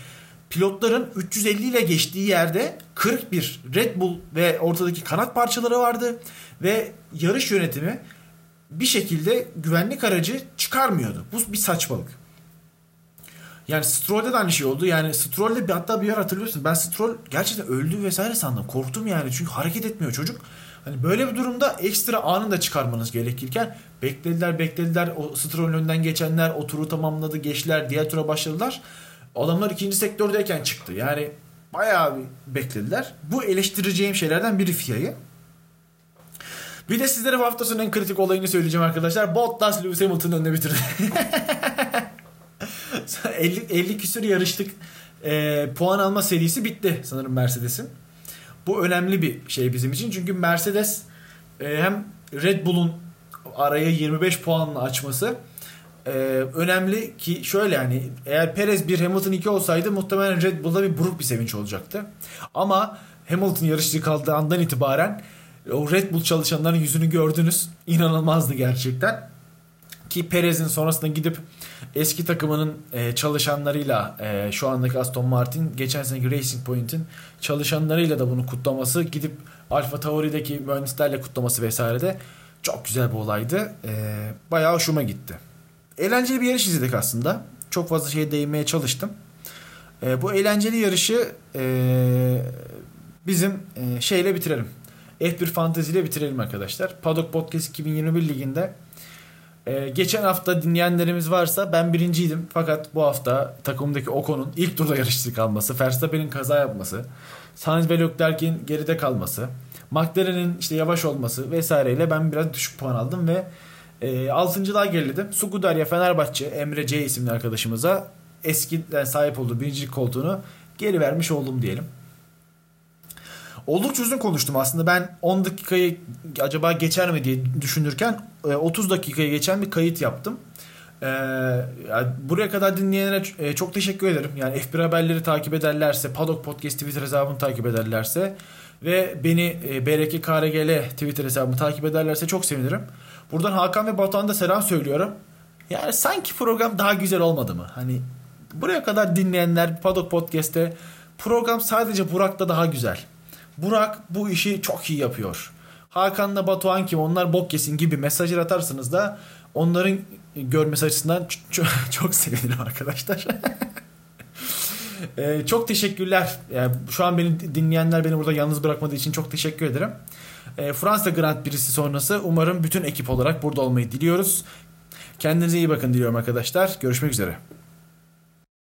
pilotların 0.54 1.10
350 1.16 1.62
ile 1.62 1.80
geçtiği 1.80 2.28
yerde 2.28 2.78
41 2.94 3.60
Red 3.74 4.00
Bull 4.00 4.18
ve 4.34 4.60
ortadaki 4.60 5.04
kanat 5.04 5.34
parçaları 5.34 5.78
vardı 5.78 6.20
ve 6.62 6.92
yarış 7.20 7.50
yönetimi 7.50 8.00
bir 8.70 8.86
şekilde 8.86 9.48
güvenlik 9.56 10.04
aracı 10.04 10.42
çıkarmıyordu. 10.56 11.24
Bu 11.32 11.52
bir 11.52 11.58
saçmalık. 11.58 12.08
Yani 13.68 13.84
Stroll'de 13.84 14.32
de 14.32 14.36
aynı 14.36 14.52
şey 14.52 14.66
oldu. 14.66 14.86
Yani 14.86 15.14
Stroll'de 15.14 15.68
bir, 15.68 15.72
hatta 15.72 16.02
bir 16.02 16.06
yer 16.06 16.16
hatırlıyorsun. 16.16 16.64
Ben 16.64 16.74
Stroll 16.74 17.16
gerçekten 17.30 17.66
öldü 17.66 18.02
vesaire 18.02 18.34
sandım. 18.34 18.66
Korktum 18.66 19.06
yani. 19.06 19.32
Çünkü 19.32 19.50
hareket 19.50 19.84
etmiyor 19.84 20.12
çocuk. 20.12 20.40
Hani 20.84 21.02
böyle 21.02 21.30
bir 21.30 21.36
durumda 21.36 21.72
ekstra 21.72 22.20
anında 22.20 22.60
çıkarmanız 22.60 23.12
gerekirken 23.12 23.76
beklediler 24.02 24.58
beklediler. 24.58 25.12
O 25.16 25.36
Stroll'ün 25.36 25.72
önünden 25.72 26.02
geçenler 26.02 26.50
o 26.50 26.66
turu 26.66 26.88
tamamladı 26.88 27.36
geçtiler. 27.36 27.90
Diğer 27.90 28.10
tura 28.10 28.28
başladılar. 28.28 28.82
Adamlar 29.34 29.70
ikinci 29.70 29.96
sektördeyken 29.96 30.62
çıktı. 30.62 30.92
Yani 30.92 31.30
bayağı 31.72 32.16
bir 32.16 32.24
beklediler. 32.46 33.14
Bu 33.22 33.44
eleştireceğim 33.44 34.14
şeylerden 34.14 34.58
biri 34.58 34.72
FIA'yı. 34.72 35.14
Bir 36.90 37.00
de 37.00 37.08
sizlere 37.08 37.38
bu 37.38 37.42
hafta 37.44 37.82
en 37.82 37.90
kritik 37.90 38.18
olayını 38.18 38.48
söyleyeceğim 38.48 38.86
arkadaşlar. 38.86 39.34
Bottas 39.34 39.84
Lewis 39.84 40.00
Hamilton'ın 40.00 40.40
önüne 40.40 40.52
bitirdi. 40.52 40.74
50, 43.38 43.66
50 43.70 43.98
küsür 43.98 44.22
yarıştık. 44.22 44.70
E, 45.24 45.68
puan 45.74 45.98
alma 45.98 46.22
serisi 46.22 46.64
bitti 46.64 47.00
sanırım 47.04 47.32
Mercedes'in. 47.32 47.88
Bu 48.66 48.84
önemli 48.86 49.22
bir 49.22 49.40
şey 49.48 49.72
bizim 49.72 49.92
için. 49.92 50.10
Çünkü 50.10 50.32
Mercedes 50.32 51.02
e, 51.60 51.82
hem 51.82 52.04
Red 52.32 52.66
Bull'un 52.66 52.92
araya 53.56 53.90
25 53.90 54.40
puanla 54.40 54.82
açması 54.82 55.34
e, 56.06 56.10
önemli 56.54 57.16
ki 57.16 57.44
şöyle 57.44 57.74
yani 57.74 58.02
eğer 58.26 58.54
Perez 58.54 58.88
1 58.88 59.00
Hamilton 59.00 59.32
2 59.32 59.50
olsaydı 59.50 59.90
muhtemelen 59.90 60.42
Red 60.42 60.64
Bull'da 60.64 60.82
bir 60.82 60.98
buruk 60.98 61.18
bir 61.18 61.24
sevinç 61.24 61.54
olacaktı. 61.54 62.06
Ama 62.54 62.98
Hamilton 63.28 63.66
yarışçı 63.66 64.00
kaldığı 64.00 64.34
andan 64.34 64.60
itibaren 64.60 65.22
o 65.72 65.90
Red 65.90 66.12
Bull 66.12 66.22
çalışanların 66.22 66.76
yüzünü 66.76 67.10
gördünüz. 67.10 67.68
İnanılmazdı 67.86 68.54
gerçekten. 68.54 69.30
Ki 70.10 70.28
Perez'in 70.28 70.66
sonrasında 70.66 71.06
gidip 71.06 71.38
eski 71.94 72.24
takımının 72.24 72.74
e, 72.92 73.14
çalışanlarıyla 73.14 74.16
e, 74.20 74.52
şu 74.52 74.68
andaki 74.68 74.98
Aston 74.98 75.26
Martin 75.26 75.76
geçen 75.76 76.02
seneki 76.02 76.30
Racing 76.30 76.66
Point'in 76.66 77.06
çalışanlarıyla 77.40 78.18
da 78.18 78.30
bunu 78.30 78.46
kutlaması 78.46 79.02
gidip 79.02 79.32
Alfa 79.70 80.00
Tauri'deki 80.00 80.60
mühendislerle 80.66 81.20
kutlaması 81.20 81.62
vesaire 81.62 82.00
de 82.00 82.18
çok 82.62 82.84
güzel 82.84 83.10
bir 83.10 83.16
olaydı. 83.16 83.72
E, 83.84 83.92
bayağı 84.50 84.74
hoşuma 84.74 85.02
gitti. 85.02 85.38
Eğlenceli 85.98 86.40
bir 86.40 86.46
yarış 86.46 86.66
izledik 86.66 86.94
aslında. 86.94 87.44
Çok 87.70 87.88
fazla 87.88 88.10
şeye 88.10 88.30
değinmeye 88.30 88.66
çalıştım. 88.66 89.10
E, 90.02 90.22
bu 90.22 90.32
eğlenceli 90.32 90.76
yarışı 90.76 91.32
e, 91.54 92.42
bizim 93.26 93.52
e, 93.76 94.00
şeyle 94.00 94.34
bitirelim. 94.34 94.68
F1 95.20 95.46
Fantasy 95.46 95.92
ile 95.92 96.04
bitirelim 96.04 96.40
arkadaşlar. 96.40 97.00
Paddock 97.00 97.32
Podcast 97.32 97.68
2021 97.68 98.28
liginde 98.28 98.72
ee, 99.66 99.88
geçen 99.88 100.22
hafta 100.22 100.62
dinleyenlerimiz 100.62 101.30
varsa 101.30 101.72
ben 101.72 101.92
birinciydim. 101.92 102.46
Fakat 102.52 102.94
bu 102.94 103.02
hafta 103.02 103.56
takımdaki 103.64 104.10
Ocon'un 104.10 104.52
ilk 104.56 104.76
turda 104.76 104.96
yarışçı 104.96 105.34
kalması, 105.34 105.80
Verstappen'in 105.80 106.30
kaza 106.30 106.58
yapması, 106.58 107.04
Sainz 107.54 107.90
ve 107.90 107.98
Leclerc'in 107.98 108.66
geride 108.66 108.96
kalması, 108.96 109.48
McLaren'in 109.90 110.56
işte 110.60 110.74
yavaş 110.74 111.04
olması 111.04 111.50
vesaireyle 111.50 112.10
ben 112.10 112.32
biraz 112.32 112.54
düşük 112.54 112.78
puan 112.78 112.94
aldım 112.94 113.28
ve 113.28 113.44
e, 114.04 114.30
6. 114.30 114.62
geriledim. 114.62 115.32
Sugudarya 115.32 115.84
Fenerbahçe 115.84 116.44
Emre 116.46 116.86
C 116.86 117.04
isimli 117.04 117.30
arkadaşımıza 117.30 118.08
eskiden 118.44 119.04
sahip 119.04 119.38
olduğu 119.38 119.60
birincilik 119.60 119.92
koltuğunu 119.92 120.40
geri 120.78 121.00
vermiş 121.00 121.30
oldum 121.30 121.62
diyelim. 121.62 121.84
Oldukça 123.66 124.02
uzun 124.02 124.18
konuştum 124.18 124.56
aslında. 124.56 124.86
Ben 124.86 125.18
10 125.22 125.44
dakikayı 125.44 125.96
acaba 126.40 126.72
geçer 126.72 127.10
mi 127.10 127.24
diye 127.24 127.38
düşünürken 127.60 128.20
30 128.44 128.86
e, 128.86 128.90
dakikaya 128.90 129.28
geçen 129.28 129.62
bir 129.62 129.70
kayıt 129.70 130.00
yaptım. 130.00 130.38
Ee, 131.02 131.06
buraya 132.22 132.50
kadar 132.50 132.76
dinleyenlere 132.76 133.22
e, 133.38 133.52
çok 133.52 133.74
teşekkür 133.74 134.08
ederim. 134.08 134.30
Yani 134.36 134.56
F1 134.56 134.82
haberleri 134.82 135.22
takip 135.22 135.54
ederlerse, 135.54 136.12
Paddock 136.12 136.44
Podcast 136.44 136.78
Twitter 136.78 137.02
hesabını 137.02 137.38
takip 137.38 137.66
ederlerse 137.66 138.36
ve 138.82 139.14
beni 139.24 139.56
e, 139.68 139.86
BRK 139.86 140.24
KRGL 140.24 140.90
Twitter 140.90 141.24
hesabımı 141.24 141.56
takip 141.56 141.84
ederlerse 141.84 142.26
çok 142.26 142.44
sevinirim. 142.44 142.80
Buradan 143.32 143.52
Hakan 143.52 143.86
ve 143.86 143.98
Batuhan'a 143.98 144.28
da 144.28 144.34
selam 144.34 144.62
söylüyorum. 144.62 145.10
Yani 145.70 145.92
sanki 145.92 146.34
program 146.34 146.78
daha 146.78 146.94
güzel 146.94 147.20
olmadı 147.20 147.54
mı? 147.54 147.66
Hani 147.74 148.00
buraya 148.54 148.84
kadar 148.84 149.16
dinleyenler 149.16 149.80
Paddock 149.80 150.10
Podcast'te 150.10 150.76
program 151.18 151.60
sadece 151.60 152.12
Burak'ta 152.12 152.48
daha 152.48 152.66
güzel. 152.66 153.00
Burak 153.58 153.98
bu 154.10 154.30
işi 154.30 154.62
çok 154.62 154.90
iyi 154.90 154.98
yapıyor. 154.98 155.52
Hakan'la 155.90 156.46
Batuhan 156.46 156.86
kim 156.86 156.98
onlar 156.98 157.32
bok 157.32 157.52
yesin 157.52 157.76
gibi 157.76 157.96
mesajlar 157.96 158.38
atarsınız 158.38 158.92
da 158.92 159.18
onların 159.54 159.98
görmesi 160.36 160.86
açısından 160.86 161.26
çok, 161.50 161.66
çok 161.90 162.14
sevinirim 162.14 162.60
arkadaşlar. 162.60 163.26
ee, 165.18 165.42
çok 165.46 165.68
teşekkürler. 165.68 166.38
Yani 166.54 166.74
şu 166.90 167.04
an 167.04 167.18
beni 167.18 167.54
dinleyenler 167.54 168.04
beni 168.04 168.16
burada 168.16 168.32
yalnız 168.32 168.64
bırakmadığı 168.64 168.94
için 168.94 169.12
çok 169.12 169.30
teşekkür 169.30 169.66
ederim. 169.66 169.90
Ee, 170.58 170.72
Fransa 170.72 171.10
Grand 171.10 171.44
Prix'si 171.44 171.72
sonrası 171.72 172.20
umarım 172.24 172.64
bütün 172.64 172.84
ekip 172.84 173.10
olarak 173.10 173.42
burada 173.42 173.60
olmayı 173.60 173.92
diliyoruz. 173.92 174.44
Kendinize 175.18 175.58
iyi 175.58 175.68
bakın 175.68 175.94
diliyorum 175.94 176.16
arkadaşlar. 176.16 176.76
Görüşmek 176.80 177.12
üzere. 177.12 177.36